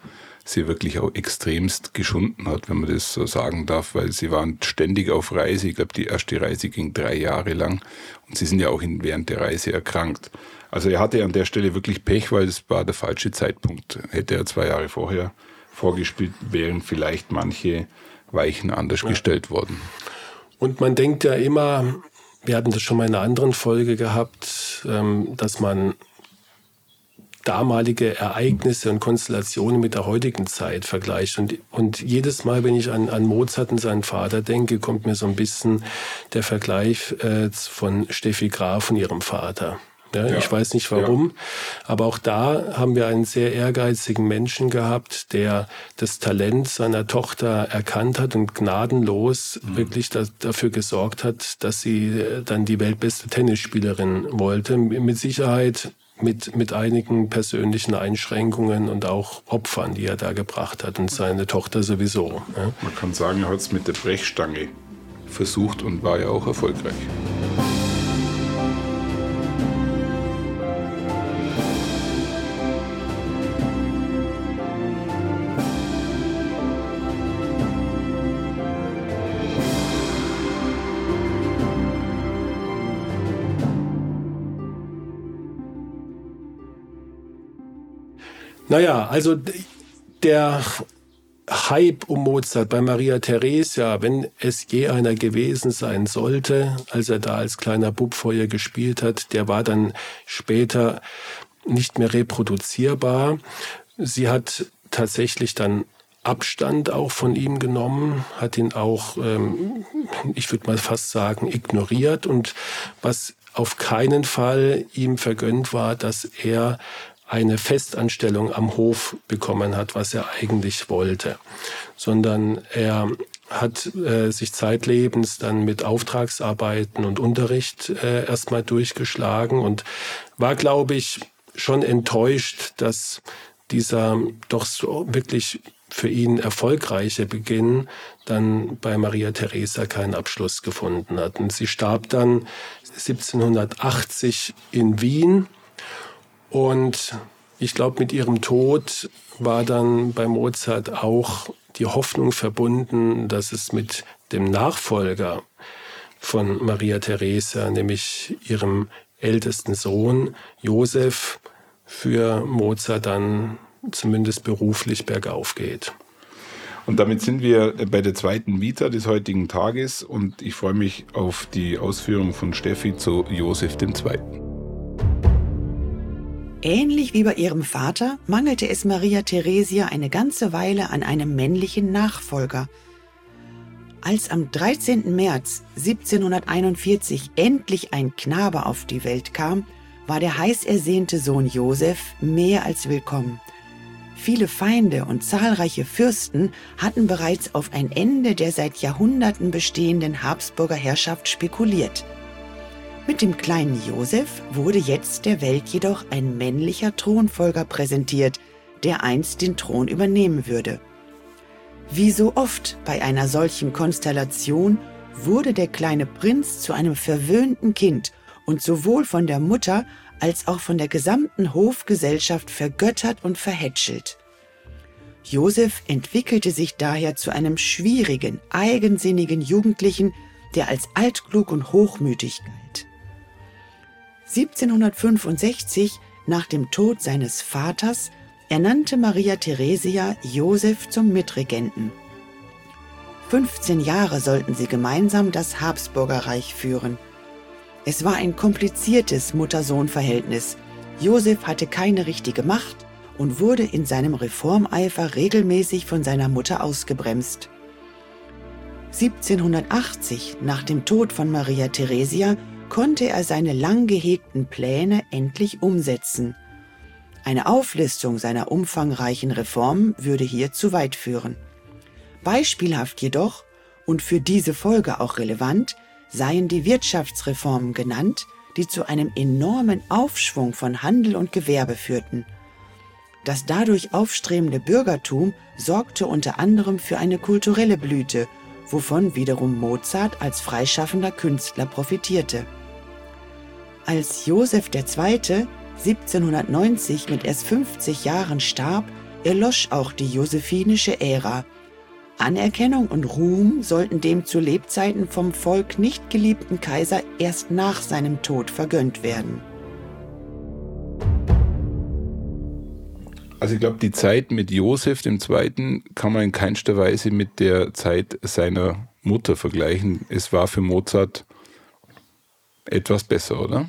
sie 0.52 0.68
wirklich 0.68 1.00
auch 1.00 1.14
extremst 1.14 1.94
geschunden 1.94 2.48
hat, 2.48 2.70
wenn 2.70 2.78
man 2.82 2.94
das 2.94 3.14
so 3.14 3.26
sagen 3.26 3.66
darf, 3.66 3.96
weil 3.96 4.12
sie 4.12 4.32
waren 4.32 4.58
ständig 4.62 5.10
auf 5.10 5.32
Reise. 5.32 5.68
Ich 5.70 5.76
glaube, 5.76 5.94
die 5.94 6.06
erste 6.06 6.42
Reise 6.42 6.70
ging 6.70 6.94
drei 6.94 7.16
Jahre 7.16 7.54
lang 7.54 7.82
und 8.28 8.38
sie 8.38 8.46
sind 8.46 8.60
ja 8.60 8.70
auch 8.70 8.82
während 8.84 9.30
der 9.30 9.42
Reise 9.42 9.74
erkrankt. 9.74 10.32
Also 10.72 10.90
er 10.90 11.00
hatte 11.00 11.24
an 11.24 11.32
der 11.32 11.46
Stelle 11.46 11.74
wirklich 11.74 12.06
Pech, 12.06 12.32
weil 12.32 12.48
es 12.48 12.64
war 12.70 12.86
der 12.86 12.94
falsche 12.94 13.32
Zeitpunkt. 13.32 14.00
Hätte 14.12 14.36
er 14.36 14.46
zwei 14.46 14.68
Jahre 14.68 14.90
vorher 14.90 15.32
vorgespielt, 15.72 16.34
wären 16.42 16.82
vielleicht 16.82 17.32
manche 17.32 17.88
Weichen 18.32 18.72
anders 18.72 19.02
ja. 19.02 19.10
gestellt 19.10 19.50
worden. 19.50 19.80
Und 20.60 20.82
man 20.82 20.94
denkt 20.96 21.24
ja 21.24 21.34
immer, 21.34 21.96
wir 22.44 22.58
hatten 22.58 22.72
das 22.72 22.82
schon 22.82 22.98
mal 22.98 23.08
in 23.08 23.16
einer 23.16 23.24
anderen 23.24 23.54
Folge 23.54 23.96
gehabt, 23.96 24.86
ähm, 24.88 25.36
dass 25.38 25.60
man 25.60 25.96
damalige 27.50 28.16
Ereignisse 28.16 28.92
und 28.92 29.00
Konstellationen 29.00 29.82
mit 29.82 29.96
der 29.96 30.06
heutigen 30.06 30.46
Zeit 30.46 30.86
vergleicht. 30.86 31.40
Und, 31.40 31.56
und 31.72 32.00
jedes 32.00 32.46
Mal, 32.46 32.64
wenn 32.64 32.76
ich 32.76 32.92
an, 32.92 33.10
an 33.10 33.24
Mozart 33.24 33.72
und 33.72 33.82
seinen 33.82 34.04
Vater 34.04 34.44
denke, 34.44 34.78
kommt 34.78 35.08
mir 35.08 35.16
so 35.16 35.26
ein 35.26 35.36
bisschen 35.36 35.84
der 36.34 36.44
Vergleich 36.44 37.16
äh, 37.24 37.50
von 37.52 38.06
Steffi 38.12 38.50
Graf 38.50 38.92
und 38.92 38.98
ihrem 38.98 39.22
Vater. 39.22 39.80
Ja, 40.14 40.28
ja. 40.28 40.38
Ich 40.38 40.52
weiß 40.52 40.76
nicht 40.76 40.92
warum, 40.92 41.34
ja. 41.36 41.42
aber 41.86 42.06
auch 42.06 42.18
da 42.18 42.78
haben 42.78 42.96
wir 42.96 43.08
einen 43.08 43.26
sehr 43.26 43.54
ehrgeizigen 43.54 44.28
Menschen 44.28 44.70
gehabt, 44.70 45.34
der 45.34 45.68
das 45.98 46.18
Talent 46.18 46.68
seiner 46.68 47.06
Tochter 47.06 47.68
erkannt 47.70 48.20
hat 48.20 48.36
und 48.36 48.56
gnadenlos 48.56 49.60
mhm. 49.62 49.78
wirklich 49.78 50.10
da, 50.10 50.24
dafür 50.40 50.70
gesorgt 50.70 51.24
hat, 51.24 51.64
dass 51.64 51.82
sie 51.82 52.10
äh, 52.10 52.44
dann 52.44 52.66
die 52.66 52.80
weltbeste 52.80 53.28
Tennisspielerin 53.28 54.28
wollte. 54.32 54.78
Mit 54.78 55.18
Sicherheit 55.18 55.92
mit, 56.22 56.56
mit 56.56 56.74
einigen 56.74 57.30
persönlichen 57.30 57.96
Einschränkungen 57.96 58.90
und 58.90 59.06
auch 59.06 59.42
Opfern, 59.48 59.94
die 59.94 60.06
er 60.06 60.16
da 60.16 60.34
gebracht 60.34 60.84
hat 60.84 61.00
und 61.00 61.12
seine 61.12 61.48
Tochter 61.48 61.84
sowieso. 61.84 62.42
Man 62.82 62.96
kann 62.96 63.14
sagen, 63.14 63.44
er 63.44 63.50
hat 63.50 63.60
es 63.60 63.72
mit 63.72 63.88
der 63.88 63.94
Brechstange 63.94 64.70
versucht 65.28 65.82
und 65.84 66.04
war 66.04 66.20
ja 66.20 66.30
auch 66.30 66.48
erfolgreich. 66.48 66.94
Naja, 88.70 89.08
also 89.08 89.36
der 90.22 90.64
Hype 91.50 92.08
um 92.08 92.24
Mozart 92.24 92.70
bei 92.70 92.82
Maria 92.82 93.18
Theresia, 93.18 94.04
wenn 94.04 94.28
es 94.40 94.68
je 94.70 94.90
einer 94.90 95.16
gewesen 95.16 95.72
sein 95.72 96.06
sollte, 96.06 96.78
als 96.92 97.10
er 97.10 97.18
da 97.18 97.36
als 97.36 97.58
kleiner 97.58 97.92
Bub 97.92 98.14
vor 98.14 98.32
ihr 98.32 98.48
gespielt 98.48 99.02
hat, 99.02 99.34
der 99.34 99.48
war 99.48 99.64
dann 99.64 99.94
später 100.28 101.02
nicht 101.66 101.98
mehr 101.98 102.14
reproduzierbar. 102.14 103.40
Sie 103.98 104.30
hat 104.30 104.68
tatsächlich 104.92 105.56
dann 105.56 105.86
Abstand 106.22 106.92
auch 106.92 107.12
von 107.12 107.36
ihm 107.36 107.58
genommen, 107.58 108.24
hat 108.38 108.58
ihn 108.58 108.74
auch, 108.74 109.18
ähm, 109.18 109.86
ich 110.36 110.52
würde 110.52 110.68
mal 110.68 110.78
fast 110.78 111.10
sagen, 111.10 111.48
ignoriert 111.48 112.28
und 112.28 112.54
was 113.02 113.34
auf 113.54 113.78
keinen 113.78 114.26
Fall 114.26 114.86
ihm 114.94 115.18
vergönnt 115.18 115.74
war, 115.74 115.96
dass 115.96 116.26
er 116.26 116.78
eine 117.30 117.60
Festanstellung 117.60 118.52
am 118.52 118.76
Hof 118.76 119.16
bekommen 119.28 119.78
hat, 119.78 119.94
was 119.94 120.16
er 120.16 120.26
eigentlich 120.42 120.90
wollte, 120.90 121.38
sondern 121.96 122.62
er 122.74 123.12
hat 123.50 123.86
äh, 123.96 124.32
sich 124.32 124.52
zeitlebens 124.52 125.38
dann 125.38 125.64
mit 125.64 125.84
Auftragsarbeiten 125.84 127.06
und 127.06 127.20
Unterricht 127.20 127.90
äh, 127.90 128.26
erstmal 128.26 128.64
durchgeschlagen 128.64 129.60
und 129.60 129.84
war, 130.38 130.56
glaube 130.56 130.96
ich, 130.96 131.20
schon 131.56 131.84
enttäuscht, 131.84 132.74
dass 132.78 133.22
dieser 133.70 134.20
doch 134.50 134.66
so 134.66 135.06
wirklich 135.10 135.60
für 135.90 136.10
ihn 136.10 136.40
erfolgreiche 136.40 137.26
Beginn 137.26 137.88
dann 138.26 138.78
bei 138.78 138.98
Maria 138.98 139.32
Theresa 139.32 139.86
keinen 139.86 140.16
Abschluss 140.16 140.62
gefunden 140.62 141.20
hat. 141.20 141.40
Und 141.40 141.52
sie 141.52 141.68
starb 141.68 142.10
dann 142.10 142.48
1780 142.88 144.54
in 144.72 145.02
Wien 145.02 145.48
und 146.50 147.16
ich 147.60 147.74
glaube, 147.74 148.00
mit 148.00 148.14
ihrem 148.14 148.42
Tod 148.42 149.10
war 149.38 149.64
dann 149.64 150.14
bei 150.14 150.28
Mozart 150.28 151.04
auch 151.04 151.50
die 151.76 151.86
Hoffnung 151.86 152.32
verbunden, 152.32 153.28
dass 153.28 153.52
es 153.52 153.74
mit 153.74 154.06
dem 154.32 154.46
Nachfolger 154.46 155.44
von 156.20 156.64
Maria 156.64 157.00
Theresa, 157.00 157.70
nämlich 157.70 158.38
ihrem 158.48 158.90
ältesten 159.18 159.76
Sohn 159.76 160.36
Josef, 160.62 161.40
für 161.86 162.46
Mozart 162.46 163.06
dann 163.06 163.58
zumindest 163.92 164.44
beruflich 164.44 165.06
bergauf 165.06 165.56
geht. 165.56 165.94
Und 166.86 167.00
damit 167.00 167.22
sind 167.22 167.42
wir 167.42 167.74
bei 167.90 168.02
der 168.02 168.14
zweiten 168.14 168.62
Vita 168.62 168.90
des 168.90 169.06
heutigen 169.06 169.48
Tages 169.48 170.04
und 170.04 170.42
ich 170.42 170.56
freue 170.56 170.74
mich 170.74 171.06
auf 171.14 171.48
die 171.54 171.78
Ausführung 171.78 172.34
von 172.34 172.54
Steffi 172.54 172.96
zu 172.96 173.26
Josef 173.30 173.78
II. 173.82 174.49
Ähnlich 176.62 177.14
wie 177.14 177.24
bei 177.24 177.36
ihrem 177.36 177.64
Vater 177.64 178.20
mangelte 178.28 178.68
es 178.68 178.84
Maria 178.84 179.22
Theresia 179.22 179.86
eine 179.86 180.10
ganze 180.10 180.52
Weile 180.52 180.90
an 180.90 181.04
einem 181.04 181.34
männlichen 181.34 181.94
Nachfolger. 181.94 182.68
Als 184.02 184.30
am 184.30 184.52
13. 184.52 185.16
März 185.16 185.64
1741 185.78 187.32
endlich 187.38 187.94
ein 187.94 188.14
Knabe 188.18 188.66
auf 188.66 188.84
die 188.84 189.06
Welt 189.06 189.34
kam, 189.34 189.66
war 190.06 190.20
der 190.20 190.38
heiß 190.38 190.66
ersehnte 190.66 191.20
Sohn 191.20 191.48
Josef 191.48 192.00
mehr 192.20 192.66
als 192.66 192.90
willkommen. 192.90 193.40
Viele 194.18 194.50
Feinde 194.50 195.06
und 195.06 195.24
zahlreiche 195.24 195.86
Fürsten 195.86 196.52
hatten 196.78 197.08
bereits 197.08 197.56
auf 197.56 197.72
ein 197.72 197.90
Ende 197.90 198.36
der 198.36 198.52
seit 198.52 198.78
Jahrhunderten 198.78 199.52
bestehenden 199.52 200.24
Habsburger 200.24 200.76
Herrschaft 200.76 201.30
spekuliert. 201.30 202.04
Mit 203.10 203.24
dem 203.24 203.38
kleinen 203.38 203.82
Josef 203.88 204.44
wurde 204.52 204.78
jetzt 204.78 205.26
der 205.26 205.42
Welt 205.42 205.68
jedoch 205.70 206.06
ein 206.12 206.38
männlicher 206.38 206.96
Thronfolger 206.96 207.66
präsentiert, 207.66 208.40
der 208.84 209.04
einst 209.04 209.42
den 209.42 209.58
Thron 209.58 209.88
übernehmen 209.88 210.46
würde. 210.46 210.80
Wie 211.90 212.12
so 212.12 212.34
oft 212.36 212.78
bei 212.86 213.02
einer 213.02 213.28
solchen 213.28 213.74
Konstellation 213.74 214.78
wurde 215.16 215.54
der 215.54 215.66
kleine 215.66 216.06
Prinz 216.06 216.60
zu 216.60 216.72
einem 216.72 216.96
verwöhnten 216.96 217.74
Kind 217.74 218.12
und 218.46 218.62
sowohl 218.62 219.06
von 219.06 219.26
der 219.26 219.40
Mutter 219.40 219.88
als 220.20 220.48
auch 220.48 220.60
von 220.60 220.78
der 220.78 220.88
gesamten 220.88 221.56
Hofgesellschaft 221.56 222.52
vergöttert 222.52 223.24
und 223.24 223.40
verhätschelt. 223.40 224.20
Josef 225.24 225.82
entwickelte 225.88 226.52
sich 226.52 226.76
daher 226.76 227.16
zu 227.16 227.32
einem 227.32 227.58
schwierigen, 227.58 228.40
eigensinnigen 228.52 229.42
Jugendlichen, 229.42 230.14
der 230.54 230.68
als 230.68 230.88
altklug 230.94 231.52
und 231.52 231.74
hochmütig 231.74 232.42
galt. 232.46 232.59
1765, 234.30 236.00
nach 236.28 236.46
dem 236.46 236.70
Tod 236.70 237.02
seines 237.02 237.42
Vaters, 237.42 238.12
ernannte 238.48 238.96
Maria 238.96 239.38
Theresia 239.38 240.16
Josef 240.22 240.88
zum 240.90 241.12
Mitregenten. 241.12 241.92
15 243.30 243.80
Jahre 243.80 244.20
sollten 244.20 244.54
sie 244.54 244.68
gemeinsam 244.68 245.32
das 245.32 245.62
Habsburgerreich 245.62 246.54
führen. 246.54 247.00
Es 247.86 248.04
war 248.04 248.16
ein 248.16 248.36
kompliziertes 248.36 249.34
Mutter-Sohn-Verhältnis. 249.34 250.58
Josef 251.00 251.44
hatte 251.44 251.66
keine 251.66 252.06
richtige 252.06 252.44
Macht 252.44 252.86
und 253.18 253.40
wurde 253.40 253.64
in 253.64 253.88
seinem 253.88 254.14
Reformeifer 254.14 255.16
regelmäßig 255.16 255.88
von 255.88 256.04
seiner 256.04 256.30
Mutter 256.30 256.64
ausgebremst. 256.64 257.50
1780, 258.94 260.38
nach 260.42 260.62
dem 260.62 260.86
Tod 260.86 261.14
von 261.14 261.32
Maria 261.32 261.68
Theresia, 261.70 262.36
konnte 262.70 263.10
er 263.10 263.24
seine 263.24 263.54
lang 263.54 263.88
gehegten 263.88 264.46
Pläne 264.46 265.04
endlich 265.12 265.62
umsetzen. 265.62 266.36
Eine 267.26 267.48
Auflistung 267.48 268.18
seiner 268.18 268.52
umfangreichen 268.52 269.32
Reformen 269.32 269.96
würde 269.98 270.24
hier 270.24 270.52
zu 270.52 270.72
weit 270.72 270.96
führen. 270.96 271.36
Beispielhaft 272.24 273.02
jedoch 273.02 273.44
und 273.86 274.02
für 274.02 274.22
diese 274.22 274.54
Folge 274.54 275.00
auch 275.00 275.18
relevant 275.18 275.76
seien 276.10 276.48
die 276.48 276.66
Wirtschaftsreformen 276.66 277.74
genannt, 277.74 278.26
die 278.58 278.68
zu 278.68 278.88
einem 278.88 279.12
enormen 279.16 279.82
Aufschwung 279.90 280.54
von 280.54 280.82
Handel 280.82 281.16
und 281.16 281.32
Gewerbe 281.32 281.76
führten. 281.76 282.26
Das 283.26 283.46
dadurch 283.46 283.94
aufstrebende 283.94 284.60
Bürgertum 284.60 285.34
sorgte 285.58 286.08
unter 286.08 286.40
anderem 286.40 286.80
für 286.80 286.98
eine 286.98 287.18
kulturelle 287.20 287.78
Blüte, 287.78 288.28
wovon 288.70 289.16
wiederum 289.16 289.60
Mozart 289.60 290.22
als 290.22 290.42
freischaffender 290.42 291.12
Künstler 291.12 291.66
profitierte. 291.66 292.46
Als 293.90 294.28
Joseph 294.28 294.70
II. 294.72 295.48
1790 295.84 297.10
mit 297.10 297.26
erst 297.26 297.44
50 297.48 298.06
Jahren 298.06 298.40
starb, 298.40 298.86
erlosch 299.24 299.70
auch 299.72 299.94
die 299.94 300.06
josephinische 300.06 301.02
Ära. 301.02 301.44
Anerkennung 302.20 302.86
und 302.86 303.06
Ruhm 303.06 303.64
sollten 303.64 304.00
dem 304.00 304.26
zu 304.26 304.40
Lebzeiten 304.40 305.08
vom 305.08 305.34
Volk 305.34 305.80
nicht 305.80 306.12
geliebten 306.12 306.62
Kaiser 306.62 307.02
erst 307.18 307.50
nach 307.50 307.82
seinem 307.82 308.22
Tod 308.22 308.52
vergönnt 308.52 309.02
werden. 309.02 309.42
Also 313.40 313.56
ich 313.56 313.60
glaube, 313.60 313.80
die 313.80 313.90
Zeit 313.90 314.30
mit 314.30 314.52
Joseph 314.52 315.04
II. 315.04 315.82
kann 315.96 316.14
man 316.14 316.22
in 316.26 316.32
keinster 316.32 316.78
Weise 316.78 317.10
mit 317.10 317.40
der 317.40 317.74
Zeit 317.74 318.20
seiner 318.22 318.88
Mutter 319.02 319.36
vergleichen. 319.36 320.06
Es 320.10 320.32
war 320.32 320.48
für 320.48 320.62
Mozart 320.62 321.26
etwas 322.66 323.04
besser, 323.04 323.42
oder? 323.42 323.68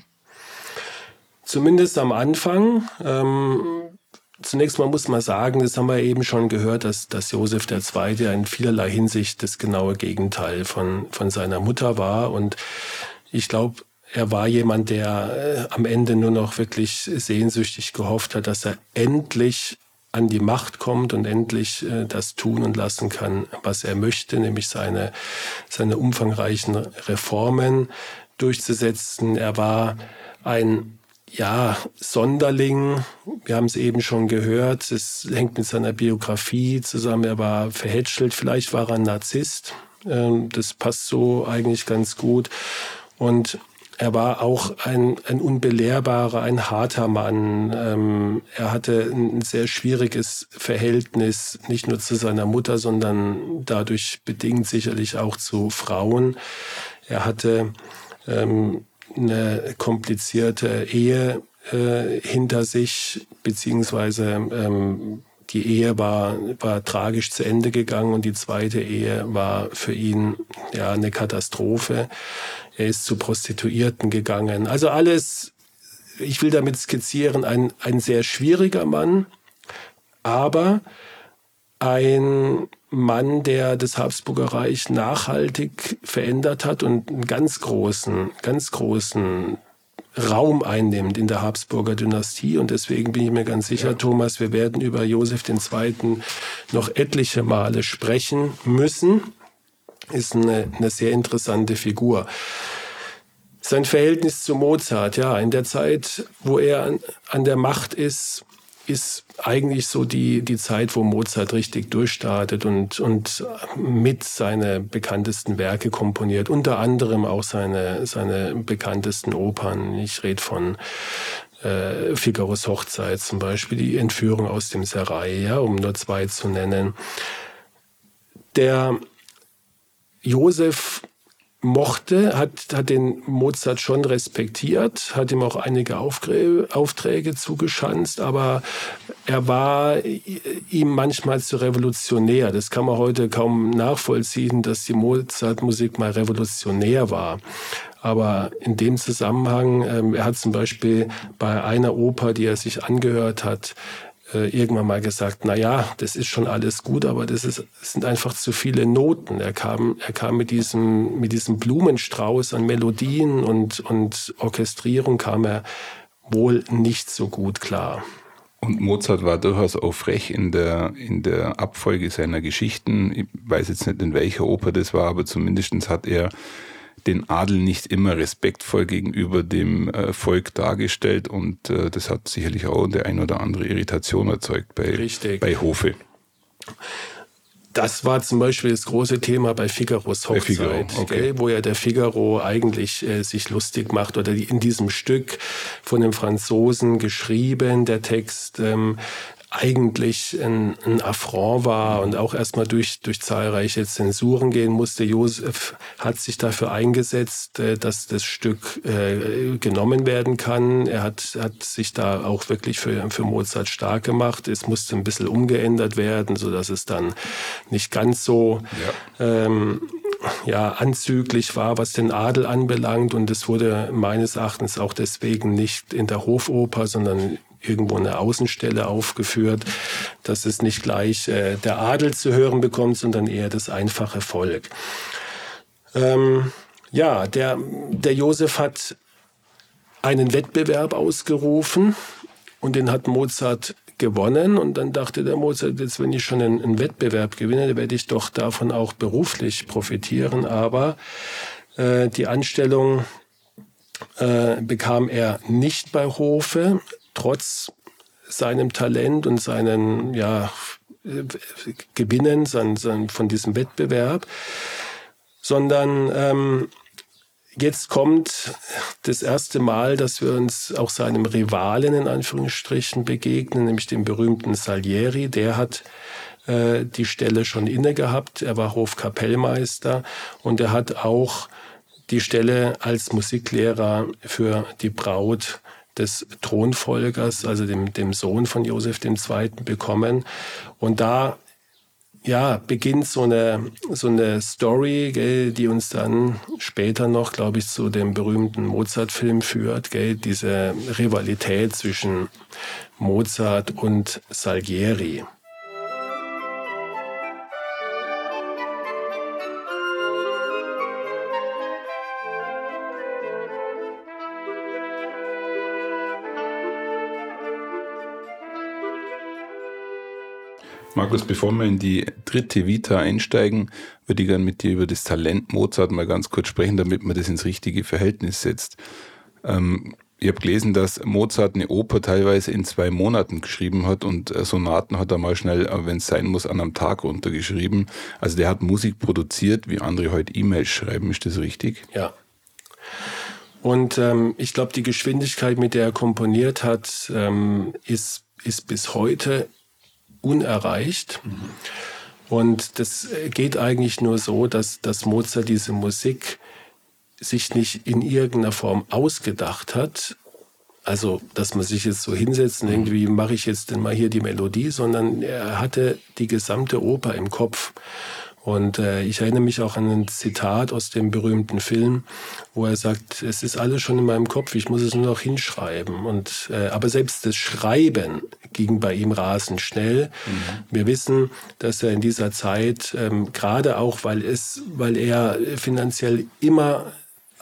Zumindest 1.51 1.99
am 1.99 2.13
Anfang. 2.13 2.89
Ähm, 3.05 3.99
zunächst 4.41 4.79
mal 4.79 4.87
muss 4.87 5.09
man 5.09 5.21
sagen, 5.21 5.59
das 5.59 5.77
haben 5.77 5.89
wir 5.89 5.99
eben 5.99 6.23
schon 6.23 6.49
gehört, 6.49 6.85
dass, 6.85 7.09
dass 7.09 7.33
Josef 7.33 7.67
II. 7.69 8.33
in 8.33 8.47
vielerlei 8.47 8.89
Hinsicht 8.89 9.43
das 9.43 9.59
genaue 9.59 9.95
Gegenteil 9.95 10.65
von, 10.65 11.09
von 11.11 11.29
seiner 11.29 11.59
Mutter 11.59 11.99
war. 11.99 12.31
Und 12.31 12.55
ich 13.33 13.49
glaube, 13.49 13.83
er 14.13 14.31
war 14.31 14.47
jemand, 14.47 14.91
der 14.91 15.67
äh, 15.69 15.75
am 15.75 15.87
Ende 15.87 16.15
nur 16.15 16.31
noch 16.31 16.57
wirklich 16.57 17.11
sehnsüchtig 17.13 17.95
gehofft 17.95 18.37
hat, 18.37 18.47
dass 18.47 18.65
er 18.65 18.79
endlich 18.95 19.77
an 20.13 20.29
die 20.29 20.39
Macht 20.39 20.79
kommt 20.79 21.13
und 21.15 21.25
endlich 21.25 21.85
äh, 21.85 22.05
das 22.05 22.37
tun 22.37 22.63
und 22.63 22.77
lassen 22.77 23.09
kann, 23.09 23.49
was 23.65 23.83
er 23.83 23.97
möchte, 23.97 24.39
nämlich 24.39 24.69
seine, 24.69 25.11
seine 25.69 25.97
umfangreichen 25.97 26.77
Reformen 26.77 27.89
durchzusetzen. 28.39 29.37
Er 29.37 29.57
war 29.57 29.97
ein 30.45 31.00
ja, 31.33 31.77
Sonderling, 31.97 33.05
wir 33.45 33.57
haben 33.57 33.67
es 33.67 33.77
eben 33.77 34.01
schon 34.01 34.29
gehört, 34.29 34.91
es 34.91 35.27
hängt 35.33 35.57
mit 35.59 35.67
seiner 35.67 35.93
Biografie 35.93 36.81
zusammen, 36.81 37.25
er 37.25 37.39
war 37.39 37.71
verhätschelt, 37.71 38.35
vielleicht 38.35 38.73
war 38.73 38.89
er 38.89 38.97
ein 38.97 39.03
Narzisst, 39.03 39.75
ähm, 40.07 40.49
das 40.51 40.75
passt 40.75 41.07
so 41.07 41.47
eigentlich 41.47 41.87
ganz 41.87 42.17
gut. 42.17 42.51
Und 43.19 43.59
er 43.99 44.15
war 44.15 44.41
auch 44.41 44.79
ein, 44.87 45.17
ein 45.29 45.43
unbelehrbarer, 45.43 46.41
ein 46.41 46.71
harter 46.71 47.07
Mann. 47.07 47.71
Ähm, 47.77 48.43
er 48.57 48.73
hatte 48.73 49.03
ein 49.13 49.43
sehr 49.43 49.67
schwieriges 49.67 50.49
Verhältnis, 50.49 51.59
nicht 51.69 51.87
nur 51.87 51.99
zu 51.99 52.15
seiner 52.15 52.47
Mutter, 52.47 52.79
sondern 52.79 53.63
dadurch 53.67 54.21
bedingt 54.25 54.67
sicherlich 54.67 55.19
auch 55.19 55.37
zu 55.37 55.69
Frauen. 55.69 56.39
Er 57.09 57.27
hatte 57.27 57.75
ähm, 58.27 58.87
eine 59.17 59.75
komplizierte 59.79 60.87
Ehe 60.91 61.43
äh, 61.73 62.21
hinter 62.21 62.65
sich, 62.65 63.27
beziehungsweise 63.43 64.25
ähm, 64.25 65.23
die 65.51 65.67
Ehe 65.67 65.99
war, 65.99 66.39
war 66.61 66.85
tragisch 66.85 67.31
zu 67.31 67.45
Ende 67.45 67.71
gegangen 67.71 68.15
und 68.15 68.25
die 68.25 68.33
zweite 68.33 68.81
Ehe 68.81 69.25
war 69.35 69.69
für 69.73 69.93
ihn 69.93 70.37
ja 70.73 70.93
eine 70.93 71.11
Katastrophe. 71.11 72.09
Er 72.77 72.87
ist 72.87 73.05
zu 73.05 73.17
Prostituierten 73.17 74.11
gegangen. 74.11 74.67
Also 74.67 74.89
alles, 74.89 75.53
ich 76.19 76.41
will 76.43 76.51
damit 76.51 76.77
skizzieren, 76.77 77.45
ein, 77.45 77.73
ein 77.81 78.01
sehr 78.01 78.23
schwieriger 78.23 78.85
Mann, 78.85 79.27
aber 80.23 80.81
ein 81.81 82.69
Mann, 82.91 83.43
der 83.43 83.77
das 83.77 83.99
Habsburger 83.99 84.47
Reich 84.47 84.91
nachhaltig 84.91 85.99
verändert 86.03 86.65
hat 86.65 86.83
und 86.83 87.09
einen 87.09 87.27
ganz 87.27 87.61
großen, 87.61 88.31
ganz 88.43 88.71
großen 88.71 89.59
Raum 90.19 90.63
einnimmt 90.63 91.17
in 91.17 91.27
der 91.27 91.41
Habsburger 91.41 91.95
Dynastie. 91.95 92.59
Und 92.59 92.71
deswegen 92.71 93.13
bin 93.13 93.25
ich 93.25 93.31
mir 93.31 93.45
ganz 93.45 93.69
sicher, 93.69 93.91
ja. 93.91 93.95
Thomas, 93.95 94.41
wir 94.41 94.53
werden 94.53 94.83
über 94.83 95.05
Josef 95.05 95.43
II. 95.49 96.21
noch 96.73 96.95
etliche 96.95 97.43
Male 97.43 97.83
sprechen 97.83 98.53
müssen. 98.65 99.33
Ist 100.13 100.35
eine, 100.35 100.71
eine 100.77 100.91
sehr 100.91 101.13
interessante 101.13 101.77
Figur. 101.77 102.27
Sein 103.61 103.85
Verhältnis 103.85 104.43
zu 104.43 104.57
Mozart, 104.57 105.17
ja, 105.17 105.39
in 105.39 105.51
der 105.51 105.65
Zeit, 105.65 106.25
wo 106.41 106.59
er 106.59 106.83
an, 106.83 107.01
an 107.29 107.45
der 107.45 107.57
Macht 107.57 107.95
ist, 107.95 108.45
ist 108.91 109.25
eigentlich 109.39 109.87
so 109.87 110.05
die, 110.05 110.43
die 110.43 110.57
Zeit, 110.57 110.97
wo 110.97 111.03
Mozart 111.03 111.53
richtig 111.53 111.91
durchstartet 111.91 112.65
und, 112.65 113.01
und 113.01 113.45
mit 113.77 114.25
seine 114.25 114.81
bekanntesten 114.81 115.57
Werke 115.57 115.91
komponiert, 115.91 116.51
unter 116.51 116.79
anderem 116.79 117.25
auch 117.25 117.43
seine, 117.43 118.07
seine 118.07 118.55
bekanntesten 118.55 119.33
Opern. 119.33 119.95
Ich 119.99 120.23
rede 120.23 120.43
von 120.43 120.77
äh, 121.63 122.17
Figaros 122.17 122.67
Hochzeit 122.67 123.21
zum 123.21 123.39
Beispiel, 123.39 123.79
die 123.79 123.97
Entführung 123.97 124.47
aus 124.47 124.69
dem 124.71 124.85
Serai, 124.85 125.33
ja, 125.35 125.59
um 125.59 125.77
nur 125.77 125.95
zwei 125.95 126.27
zu 126.27 126.49
nennen. 126.49 126.95
Der 128.57 128.99
Josef 130.23 131.03
mochte, 131.63 132.39
hat, 132.39 132.51
hat 132.73 132.89
den 132.89 133.23
Mozart 133.27 133.81
schon 133.81 134.05
respektiert, 134.05 135.13
hat 135.15 135.31
ihm 135.31 135.43
auch 135.43 135.57
einige 135.57 135.99
Aufgrä 135.99 136.65
Aufträge 136.73 137.35
zugeschanzt, 137.35 138.21
aber 138.21 138.63
er 139.27 139.47
war 139.47 139.99
ihm 140.05 140.89
manchmal 140.89 141.41
zu 141.41 141.59
revolutionär. 141.59 142.51
Das 142.51 142.71
kann 142.71 142.87
man 142.87 142.97
heute 142.97 143.29
kaum 143.29 143.71
nachvollziehen, 143.71 144.63
dass 144.63 144.85
die 144.85 144.95
Mozart-Musik 144.95 145.99
mal 145.99 146.13
revolutionär 146.13 147.11
war. 147.11 147.39
Aber 148.03 148.51
in 148.61 148.77
dem 148.77 148.97
Zusammenhang, 148.97 149.83
ähm, 149.83 150.15
er 150.15 150.25
hat 150.25 150.37
zum 150.37 150.53
Beispiel 150.53 151.09
bei 151.39 151.63
einer 151.63 151.95
Oper, 151.95 152.33
die 152.33 152.47
er 152.47 152.57
sich 152.57 152.83
angehört 152.83 153.45
hat, 153.45 153.75
äh, 154.35 154.49
irgendwann 154.49 154.87
mal 154.87 155.01
gesagt, 155.01 155.45
na 155.45 155.57
ja, 155.57 155.89
das 155.99 156.17
ist 156.17 156.27
schon 156.27 156.47
alles 156.47 156.83
gut, 156.83 157.05
aber 157.05 157.27
das, 157.27 157.45
ist, 157.45 157.65
das 157.81 157.93
sind 157.93 158.05
einfach 158.05 158.35
zu 158.35 158.53
viele 158.53 158.87
Noten. 158.87 159.41
Er 159.41 159.53
kam, 159.53 159.97
er 160.07 160.13
kam 160.13 160.37
mit 160.37 160.51
diesem, 160.51 161.21
mit 161.21 161.33
diesem 161.33 161.59
Blumenstrauß 161.59 162.55
an 162.55 162.67
Melodien 162.67 163.45
und, 163.45 163.81
und 163.81 164.35
Orchestrierung 164.39 165.19
kam 165.19 165.45
er 165.45 165.63
wohl 166.31 166.65
nicht 166.71 167.11
so 167.11 167.29
gut 167.29 167.61
klar. 167.61 168.05
Und 168.61 168.81
Mozart 168.81 169.25
war 169.25 169.39
durchaus 169.39 169.75
auch 169.75 169.93
frech 169.93 170.31
in 170.31 170.53
der, 170.53 170.93
in 170.97 171.23
der 171.23 171.59
Abfolge 171.59 172.11
seiner 172.11 172.43
Geschichten. 172.43 173.11
Ich 173.15 173.27
weiß 173.33 173.69
jetzt 173.69 173.87
nicht, 173.87 174.03
in 174.03 174.13
welcher 174.13 174.45
Oper 174.45 174.71
das 174.71 174.93
war, 174.93 175.09
aber 175.09 175.25
zumindest 175.25 175.89
hat 175.89 176.07
er 176.07 176.29
den 177.07 177.29
Adel 177.29 177.59
nicht 177.59 177.87
immer 177.87 178.17
respektvoll 178.17 178.87
gegenüber 178.87 179.43
dem 179.43 179.89
äh, 179.89 180.13
Volk 180.13 180.55
dargestellt 180.55 181.29
und 181.29 181.71
äh, 181.71 181.91
das 181.91 182.11
hat 182.11 182.29
sicherlich 182.29 182.67
auch 182.67 182.87
der 182.87 183.07
ein 183.07 183.21
oder 183.21 183.41
andere 183.41 183.67
Irritation 183.67 184.29
erzeugt 184.29 184.75
bei, 184.75 184.91
Richtig. 184.91 185.41
bei 185.41 185.57
Hofe. 185.57 185.95
Das 187.73 188.05
war 188.05 188.21
zum 188.21 188.41
Beispiel 188.41 188.71
das 188.71 188.85
große 188.85 189.21
Thema 189.21 189.55
bei 189.55 189.69
Figaros 189.69 190.29
Hochzeit, 190.29 190.43
Figaro, 190.43 190.87
okay. 190.97 191.35
wo 191.37 191.49
ja 191.49 191.61
der 191.61 191.77
Figaro 191.77 192.41
eigentlich 192.41 193.07
äh, 193.07 193.23
sich 193.23 193.49
lustig 193.51 193.93
macht 193.93 194.17
oder 194.17 194.33
in 194.33 194.59
diesem 194.59 194.91
Stück 194.91 195.39
von 195.83 196.01
dem 196.01 196.13
Franzosen 196.13 196.99
geschrieben, 196.99 197.85
der 197.85 198.03
Text, 198.03 198.59
ähm, 198.59 198.99
eigentlich 199.51 200.41
ein, 200.41 200.77
ein 200.87 201.03
Affront 201.03 201.65
war 201.65 202.03
und 202.03 202.15
auch 202.15 202.35
erstmal 202.35 202.69
durch, 202.69 203.01
durch 203.01 203.21
zahlreiche 203.21 203.85
Zensuren 203.85 204.53
gehen 204.53 204.71
musste. 204.71 205.03
Josef 205.03 205.75
hat 205.99 206.21
sich 206.21 206.39
dafür 206.39 206.71
eingesetzt, 206.71 207.59
äh, 207.59 207.77
dass 207.77 208.07
das 208.07 208.23
Stück 208.23 208.81
äh, 208.85 209.59
genommen 209.59 210.07
werden 210.07 210.37
kann. 210.37 210.87
Er 210.87 211.03
hat, 211.03 211.37
hat 211.41 211.65
sich 211.65 211.93
da 211.93 212.25
auch 212.25 212.49
wirklich 212.49 212.79
für, 212.79 213.11
für 213.11 213.25
Mozart 213.25 213.69
stark 213.69 214.05
gemacht. 214.05 214.47
Es 214.47 214.69
musste 214.69 214.95
ein 214.95 215.03
bisschen 215.03 215.27
umgeändert 215.27 215.97
werden, 215.97 216.37
so 216.37 216.53
dass 216.53 216.69
es 216.69 216.85
dann 216.85 217.13
nicht 217.71 217.91
ganz 217.91 218.25
so 218.25 218.61
ja. 219.19 219.27
Ähm, 219.27 219.83
ja, 220.45 220.73
anzüglich 220.73 221.57
war, 221.57 221.77
was 221.77 221.93
den 221.93 222.13
Adel 222.13 222.47
anbelangt. 222.47 223.15
Und 223.15 223.31
es 223.31 223.49
wurde 223.49 223.91
meines 223.93 224.37
Erachtens 224.37 224.79
auch 224.79 224.93
deswegen 224.93 225.55
nicht 225.55 225.93
in 225.93 226.07
der 226.07 226.25
Hofoper, 226.27 226.87
sondern 226.87 227.39
irgendwo 227.61 227.97
eine 227.97 228.19
Außenstelle 228.19 228.87
aufgeführt, 228.87 229.65
dass 230.23 230.47
es 230.47 230.63
nicht 230.63 230.83
gleich 230.83 231.29
äh, 231.29 231.57
der 231.57 231.79
Adel 231.79 232.15
zu 232.15 232.33
hören 232.33 232.61
bekommt, 232.61 232.97
sondern 232.97 233.27
eher 233.27 233.49
das 233.49 233.69
einfache 233.69 234.21
Volk. 234.21 234.71
Ähm, 235.95 236.53
ja, 236.91 237.27
der, 237.27 237.59
der 237.91 238.15
Josef 238.15 238.59
hat 238.59 238.97
einen 240.03 240.33
Wettbewerb 240.33 240.95
ausgerufen 240.95 241.95
und 242.61 242.77
den 242.77 242.91
hat 242.91 243.07
Mozart 243.07 243.75
gewonnen. 243.99 244.59
Und 244.59 244.75
dann 244.75 244.93
dachte 244.93 245.23
der 245.23 245.37
Mozart, 245.37 245.79
jetzt 245.79 246.01
wenn 246.01 246.13
ich 246.13 246.25
schon 246.25 246.43
einen, 246.43 246.63
einen 246.63 246.79
Wettbewerb 246.79 247.37
gewinne, 247.37 247.77
werde 247.77 247.95
ich 247.95 248.07
doch 248.07 248.31
davon 248.31 248.73
auch 248.73 248.93
beruflich 248.93 249.67
profitieren. 249.69 250.45
Aber 250.45 250.97
äh, 251.77 252.09
die 252.09 252.27
Anstellung 252.27 253.05
äh, 254.17 254.57
bekam 254.61 255.09
er 255.09 255.39
nicht 255.47 255.93
bei 255.93 256.07
Hofe 256.07 256.81
trotz 257.15 257.73
seinem 258.29 258.73
Talent 258.73 259.27
und 259.27 259.41
seinen 259.41 260.15
ja, 260.15 260.51
Gewinnen 261.95 262.47
sein, 262.47 262.77
sein, 262.77 263.09
von 263.09 263.29
diesem 263.29 263.57
Wettbewerb, 263.57 264.27
sondern 265.41 266.11
ähm, 266.15 266.69
jetzt 267.57 267.89
kommt 267.89 268.55
das 269.03 269.23
erste 269.23 269.59
Mal, 269.59 269.97
dass 269.97 270.21
wir 270.21 270.33
uns 270.33 270.75
auch 270.75 270.91
seinem 270.91 271.27
Rivalen 271.27 271.95
in 271.95 272.09
Anführungsstrichen 272.09 273.05
begegnen, 273.05 273.65
nämlich 273.65 273.87
dem 273.87 274.05
berühmten 274.05 274.55
Salieri. 274.55 275.29
Der 275.29 275.57
hat 275.57 275.83
äh, 276.47 276.85
die 276.85 277.07
Stelle 277.07 277.45
schon 277.45 277.67
inne 277.67 277.95
gehabt. 277.95 278.43
Er 278.43 278.57
war 278.57 278.75
Hofkapellmeister 278.75 280.03
und 280.43 280.61
er 280.61 280.73
hat 280.73 280.97
auch 280.97 281.49
die 282.11 282.21
Stelle 282.21 282.75
als 282.81 283.13
Musiklehrer 283.13 284.09
für 284.21 284.67
die 284.81 284.91
Braut 284.91 285.61
des 286.01 286.27
Thronfolgers, 286.41 287.45
also 287.45 287.67
dem, 287.67 287.93
dem 287.93 288.13
Sohn 288.13 288.47
von 288.47 288.65
Josef 288.65 288.99
II., 289.05 289.51
bekommen. 289.65 290.25
Und 290.79 291.01
da 291.01 291.39
ja, 292.23 292.61
beginnt 292.67 293.07
so 293.07 293.23
eine, 293.23 293.71
so 293.91 294.09
eine 294.09 294.43
Story, 294.43 295.11
gell, 295.13 295.53
die 295.53 295.69
uns 295.69 295.89
dann 295.89 296.39
später 296.59 297.09
noch, 297.09 297.33
glaube 297.33 297.59
ich, 297.59 297.69
zu 297.69 297.89
dem 297.89 298.13
berühmten 298.13 298.67
Mozart-Film 298.67 299.41
führt. 299.41 299.91
Gell, 299.91 300.17
diese 300.17 300.75
Rivalität 300.99 301.75
zwischen 301.75 302.29
Mozart 302.99 303.71
und 303.83 304.21
Salieri. 304.29 305.25
Markus, 320.95 321.25
bevor 321.25 321.53
wir 321.53 321.67
in 321.67 321.79
die 321.79 322.05
dritte 322.25 322.67
Vita 322.67 322.99
einsteigen, 322.99 323.71
würde 324.07 324.23
ich 324.23 324.29
gerne 324.29 324.45
mit 324.45 324.63
dir 324.63 324.73
über 324.73 324.87
das 324.87 325.05
Talent 325.05 325.53
Mozart 325.53 325.93
mal 325.93 326.07
ganz 326.07 326.31
kurz 326.31 326.49
sprechen, 326.49 326.77
damit 326.77 327.05
man 327.05 327.17
das 327.17 327.29
ins 327.29 327.45
richtige 327.45 327.85
Verhältnis 327.85 328.43
setzt. 328.43 328.77
Ähm, 329.45 329.95
ich 330.19 330.29
habe 330.29 330.41
gelesen, 330.41 330.75
dass 330.75 331.03
Mozart 331.05 331.55
eine 331.55 331.69
Oper 331.69 332.03
teilweise 332.03 332.51
in 332.51 332.65
zwei 332.65 332.91
Monaten 332.91 333.41
geschrieben 333.41 333.87
hat 333.87 334.05
und 334.05 334.35
äh, 334.35 334.45
Sonaten 334.45 334.99
hat 334.99 335.11
er 335.13 335.19
mal 335.19 335.37
schnell, 335.37 335.67
äh, 335.67 335.87
wenn 335.87 335.97
es 335.99 336.07
sein 336.07 336.27
muss, 336.27 336.45
an 336.45 336.61
einem 336.61 336.75
Tag 336.75 337.05
runtergeschrieben. 337.05 337.87
Also 338.21 338.37
der 338.37 338.49
hat 338.49 338.61
Musik 338.61 338.99
produziert, 338.99 339.69
wie 339.69 339.81
andere 339.81 340.11
heute 340.11 340.35
E-Mails 340.35 340.69
schreiben. 340.69 341.11
Ist 341.11 341.25
das 341.25 341.39
richtig? 341.39 341.85
Ja. 341.95 342.13
Und 343.63 343.97
ähm, 343.97 344.35
ich 344.39 344.53
glaube, 344.53 344.73
die 344.73 344.83
Geschwindigkeit, 344.83 345.59
mit 345.59 345.75
der 345.75 345.85
er 345.85 345.93
komponiert 345.93 346.65
hat, 346.65 347.11
ähm, 347.15 347.75
ist, 347.87 348.25
ist 348.45 348.67
bis 348.67 348.95
heute 348.95 349.49
unerreicht. 350.21 351.21
Mhm. 351.25 351.51
Und 352.29 352.79
das 352.79 353.09
geht 353.35 353.57
eigentlich 353.57 354.01
nur 354.01 354.19
so, 354.19 354.47
dass, 354.47 354.81
dass 354.81 355.05
Mozart 355.05 355.49
diese 355.49 355.73
Musik 355.73 356.39
sich 357.21 357.55
nicht 357.55 357.87
in 357.87 358.03
irgendeiner 358.03 358.53
Form 358.53 358.87
ausgedacht 358.89 359.75
hat. 359.75 360.17
Also, 360.85 361.21
dass 361.35 361.55
man 361.55 361.65
sich 361.65 361.85
jetzt 361.85 362.03
so 362.03 362.15
hinsetzt 362.15 362.63
und 362.63 362.69
denkt, 362.69 362.91
wie 362.91 363.07
mache 363.07 363.35
ich 363.35 363.47
jetzt 363.47 363.71
denn 363.71 363.81
mal 363.81 363.95
hier 363.95 364.09
die 364.09 364.21
Melodie, 364.21 364.71
sondern 364.71 365.23
er 365.23 365.59
hatte 365.59 365.99
die 366.19 366.27
gesamte 366.27 366.83
Oper 366.83 367.15
im 367.15 367.31
Kopf. 367.31 367.73
Und 368.43 368.79
äh, 368.79 369.03
ich 369.03 369.21
erinnere 369.21 369.43
mich 369.43 369.61
auch 369.61 369.77
an 369.77 369.91
ein 369.91 370.09
Zitat 370.09 370.73
aus 370.73 370.89
dem 370.89 371.11
berühmten 371.11 371.61
Film, 371.61 372.05
wo 372.55 372.65
er 372.65 372.77
sagt, 372.77 373.23
es 373.23 373.43
ist 373.43 373.59
alles 373.59 373.83
schon 373.83 373.99
in 373.99 374.07
meinem 374.07 374.29
Kopf, 374.29 374.55
ich 374.55 374.71
muss 374.71 374.81
es 374.81 374.95
nur 374.95 375.07
noch 375.07 375.21
hinschreiben. 375.21 376.07
Und, 376.07 376.49
äh, 376.51 376.69
aber 376.69 376.89
selbst 376.89 377.27
das 377.27 377.37
Schreiben 377.37 378.23
ging 378.53 378.81
bei 378.81 378.95
ihm 378.95 379.13
rasend 379.13 379.61
schnell. 379.61 380.11
Mhm. 380.27 380.65
Wir 380.71 380.87
wissen, 380.87 381.31
dass 381.59 381.83
er 381.83 381.93
in 381.93 382.01
dieser 382.01 382.31
Zeit, 382.31 382.97
ähm, 382.99 383.33
gerade 383.33 383.77
auch, 383.77 384.05
weil, 384.05 384.25
es, 384.25 384.63
weil 384.75 384.97
er 384.97 385.39
finanziell 385.57 386.25
immer 386.41 386.87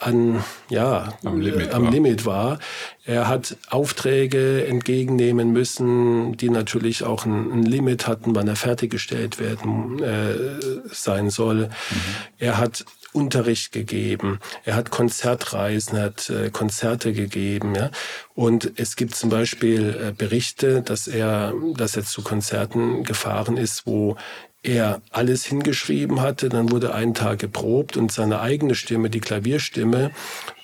an, 0.00 0.44
ja, 0.68 1.14
am, 1.24 1.40
Limit, 1.40 1.72
am 1.72 1.84
war. 1.84 1.90
Limit 1.90 2.26
war. 2.26 2.58
Er 3.04 3.26
hat 3.26 3.56
Aufträge 3.70 4.66
entgegennehmen 4.66 5.52
müssen, 5.52 6.36
die 6.36 6.50
natürlich 6.50 7.04
auch 7.04 7.24
ein, 7.24 7.52
ein 7.52 7.62
Limit 7.62 8.06
hatten, 8.06 8.34
wann 8.34 8.48
er 8.48 8.56
fertiggestellt 8.56 9.38
werden 9.38 10.02
äh, 10.02 10.34
sein 10.92 11.30
soll. 11.30 11.68
Mhm. 11.68 12.00
Er 12.38 12.58
hat 12.58 12.84
Unterricht 13.12 13.72
gegeben, 13.72 14.38
er 14.64 14.76
hat 14.76 14.90
Konzertreisen, 14.90 15.96
er 15.96 16.04
hat 16.04 16.28
äh, 16.28 16.50
Konzerte 16.50 17.14
gegeben, 17.14 17.74
ja. 17.74 17.90
Und 18.34 18.72
es 18.76 18.96
gibt 18.96 19.14
zum 19.14 19.30
Beispiel 19.30 19.98
äh, 20.08 20.12
Berichte, 20.12 20.82
dass 20.82 21.08
er, 21.08 21.54
dass 21.74 21.96
er 21.96 22.04
zu 22.04 22.22
Konzerten 22.22 23.04
gefahren 23.04 23.56
ist, 23.56 23.86
wo 23.86 24.16
er 24.62 25.02
alles 25.10 25.44
hingeschrieben 25.44 26.20
hatte, 26.20 26.48
dann 26.48 26.70
wurde 26.70 26.92
ein 26.94 27.14
Tag 27.14 27.38
geprobt 27.38 27.96
und 27.96 28.10
seine 28.10 28.40
eigene 28.40 28.74
Stimme, 28.74 29.08
die 29.08 29.20
Klavierstimme, 29.20 30.10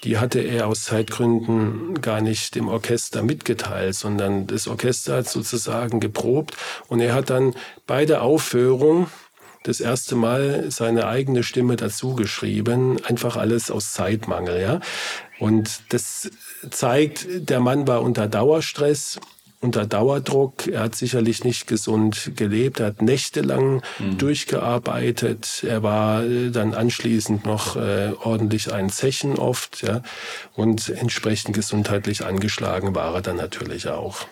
die 0.02 0.18
hatte 0.18 0.40
er 0.40 0.66
aus 0.66 0.84
Zeitgründen 0.84 2.00
gar 2.02 2.20
nicht 2.20 2.54
dem 2.56 2.68
Orchester 2.68 3.22
mitgeteilt, 3.22 3.94
sondern 3.94 4.46
das 4.46 4.66
Orchester 4.66 5.18
hat 5.18 5.28
sozusagen 5.28 6.00
geprobt. 6.00 6.56
Und 6.88 7.00
er 7.00 7.14
hat 7.14 7.30
dann 7.30 7.54
bei 7.86 8.04
der 8.04 8.22
Aufführung 8.22 9.06
das 9.62 9.80
erste 9.80 10.14
Mal 10.14 10.70
seine 10.70 11.06
eigene 11.06 11.42
Stimme 11.42 11.76
dazu 11.76 12.14
geschrieben, 12.14 13.02
einfach 13.04 13.36
alles 13.36 13.70
aus 13.70 13.92
Zeitmangel, 13.92 14.60
ja. 14.60 14.80
Und 15.38 15.80
das 15.88 16.30
zeigt, 16.70 17.26
der 17.48 17.60
Mann 17.60 17.88
war 17.88 18.02
unter 18.02 18.28
Dauerstress 18.28 19.18
unter 19.64 19.86
Dauerdruck. 19.86 20.68
Er 20.68 20.80
hat 20.84 20.94
sicherlich 20.94 21.42
nicht 21.42 21.66
gesund 21.66 22.32
gelebt. 22.36 22.80
Er 22.80 22.86
hat 22.86 23.02
nächtelang 23.02 23.82
mhm. 23.98 24.18
durchgearbeitet. 24.18 25.64
Er 25.66 25.82
war 25.82 26.22
äh, 26.22 26.50
dann 26.50 26.74
anschließend 26.74 27.44
noch 27.46 27.76
äh, 27.76 28.12
ordentlich 28.22 28.72
ein 28.72 28.90
Zechen 28.90 29.36
oft. 29.38 29.82
Ja. 29.82 30.02
Und 30.54 30.90
entsprechend 30.90 31.54
gesundheitlich 31.54 32.24
angeschlagen 32.24 32.94
war 32.94 33.14
er 33.14 33.22
dann 33.22 33.36
natürlich 33.36 33.88
auch. 33.88 34.26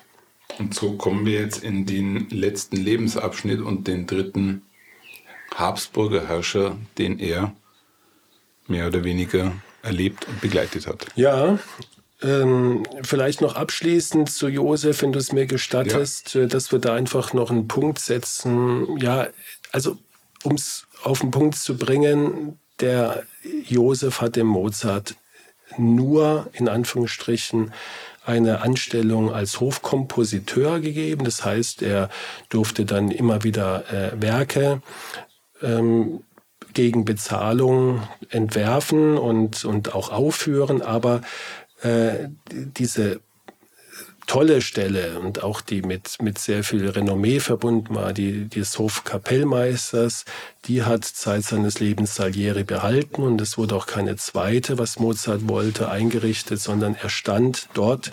Und 0.58 0.74
so 0.74 0.92
kommen 0.92 1.24
wir 1.24 1.40
jetzt 1.40 1.64
in 1.64 1.86
den 1.86 2.28
letzten 2.28 2.76
Lebensabschnitt 2.76 3.60
und 3.60 3.88
den 3.88 4.06
dritten 4.06 4.62
Habsburger 5.54 6.28
Herrscher, 6.28 6.76
den 6.98 7.18
er 7.18 7.54
mehr 8.68 8.86
oder 8.86 9.02
weniger 9.02 9.52
erlebt 9.82 10.28
und 10.28 10.40
begleitet 10.40 10.86
hat. 10.86 11.06
Ja, 11.16 11.58
ähm, 12.22 12.84
vielleicht 13.02 13.40
noch 13.40 13.56
abschließend 13.56 14.30
zu 14.30 14.48
Josef, 14.48 15.02
wenn 15.02 15.12
du 15.12 15.18
es 15.18 15.32
mir 15.32 15.46
gestattest, 15.46 16.34
ja. 16.34 16.42
Äh, 16.42 16.46
dass 16.46 16.72
wir 16.72 16.78
da 16.78 16.94
einfach 16.94 17.32
noch 17.32 17.50
einen 17.50 17.68
Punkt 17.68 17.98
setzen. 17.98 18.98
Ja, 18.98 19.28
also 19.72 19.96
um 20.42 20.54
es 20.54 20.86
auf 21.02 21.20
den 21.20 21.30
Punkt 21.30 21.56
zu 21.56 21.76
bringen, 21.76 22.58
der 22.80 23.24
Josef 23.64 24.20
hat 24.20 24.36
dem 24.36 24.46
Mozart 24.46 25.14
nur 25.78 26.48
in 26.52 26.68
Anführungsstrichen 26.68 27.72
eine 28.24 28.62
Anstellung 28.62 29.32
als 29.32 29.60
Hofkompositeur 29.60 30.80
gegeben. 30.80 31.24
Das 31.24 31.44
heißt, 31.44 31.82
er 31.82 32.08
durfte 32.50 32.84
dann 32.84 33.10
immer 33.10 33.42
wieder 33.42 33.84
äh, 33.92 34.20
Werke 34.20 34.80
ähm, 35.60 36.22
gegen 36.72 37.04
Bezahlung 37.04 38.02
entwerfen 38.30 39.18
und, 39.18 39.64
und 39.64 39.94
auch 39.94 40.10
aufführen, 40.10 40.82
aber 40.82 41.20
äh, 41.82 42.28
diese 42.50 43.20
tolle 44.26 44.62
Stelle 44.62 45.18
und 45.18 45.42
auch 45.42 45.60
die 45.60 45.82
mit, 45.82 46.22
mit 46.22 46.38
sehr 46.38 46.64
viel 46.64 46.88
Renommee 46.88 47.40
verbunden 47.40 47.94
war, 47.94 48.12
die, 48.12 48.48
des 48.48 48.78
Hofkapellmeisters, 48.78 50.24
die 50.64 50.84
hat 50.84 51.04
Zeit 51.04 51.44
seines 51.44 51.80
Lebens 51.80 52.14
Salieri 52.14 52.64
behalten 52.64 53.22
und 53.22 53.40
es 53.40 53.58
wurde 53.58 53.74
auch 53.74 53.86
keine 53.86 54.16
zweite, 54.16 54.78
was 54.78 54.98
Mozart 54.98 55.48
wollte, 55.48 55.90
eingerichtet, 55.90 56.60
sondern 56.60 56.94
er 56.94 57.08
stand 57.08 57.68
dort 57.74 58.12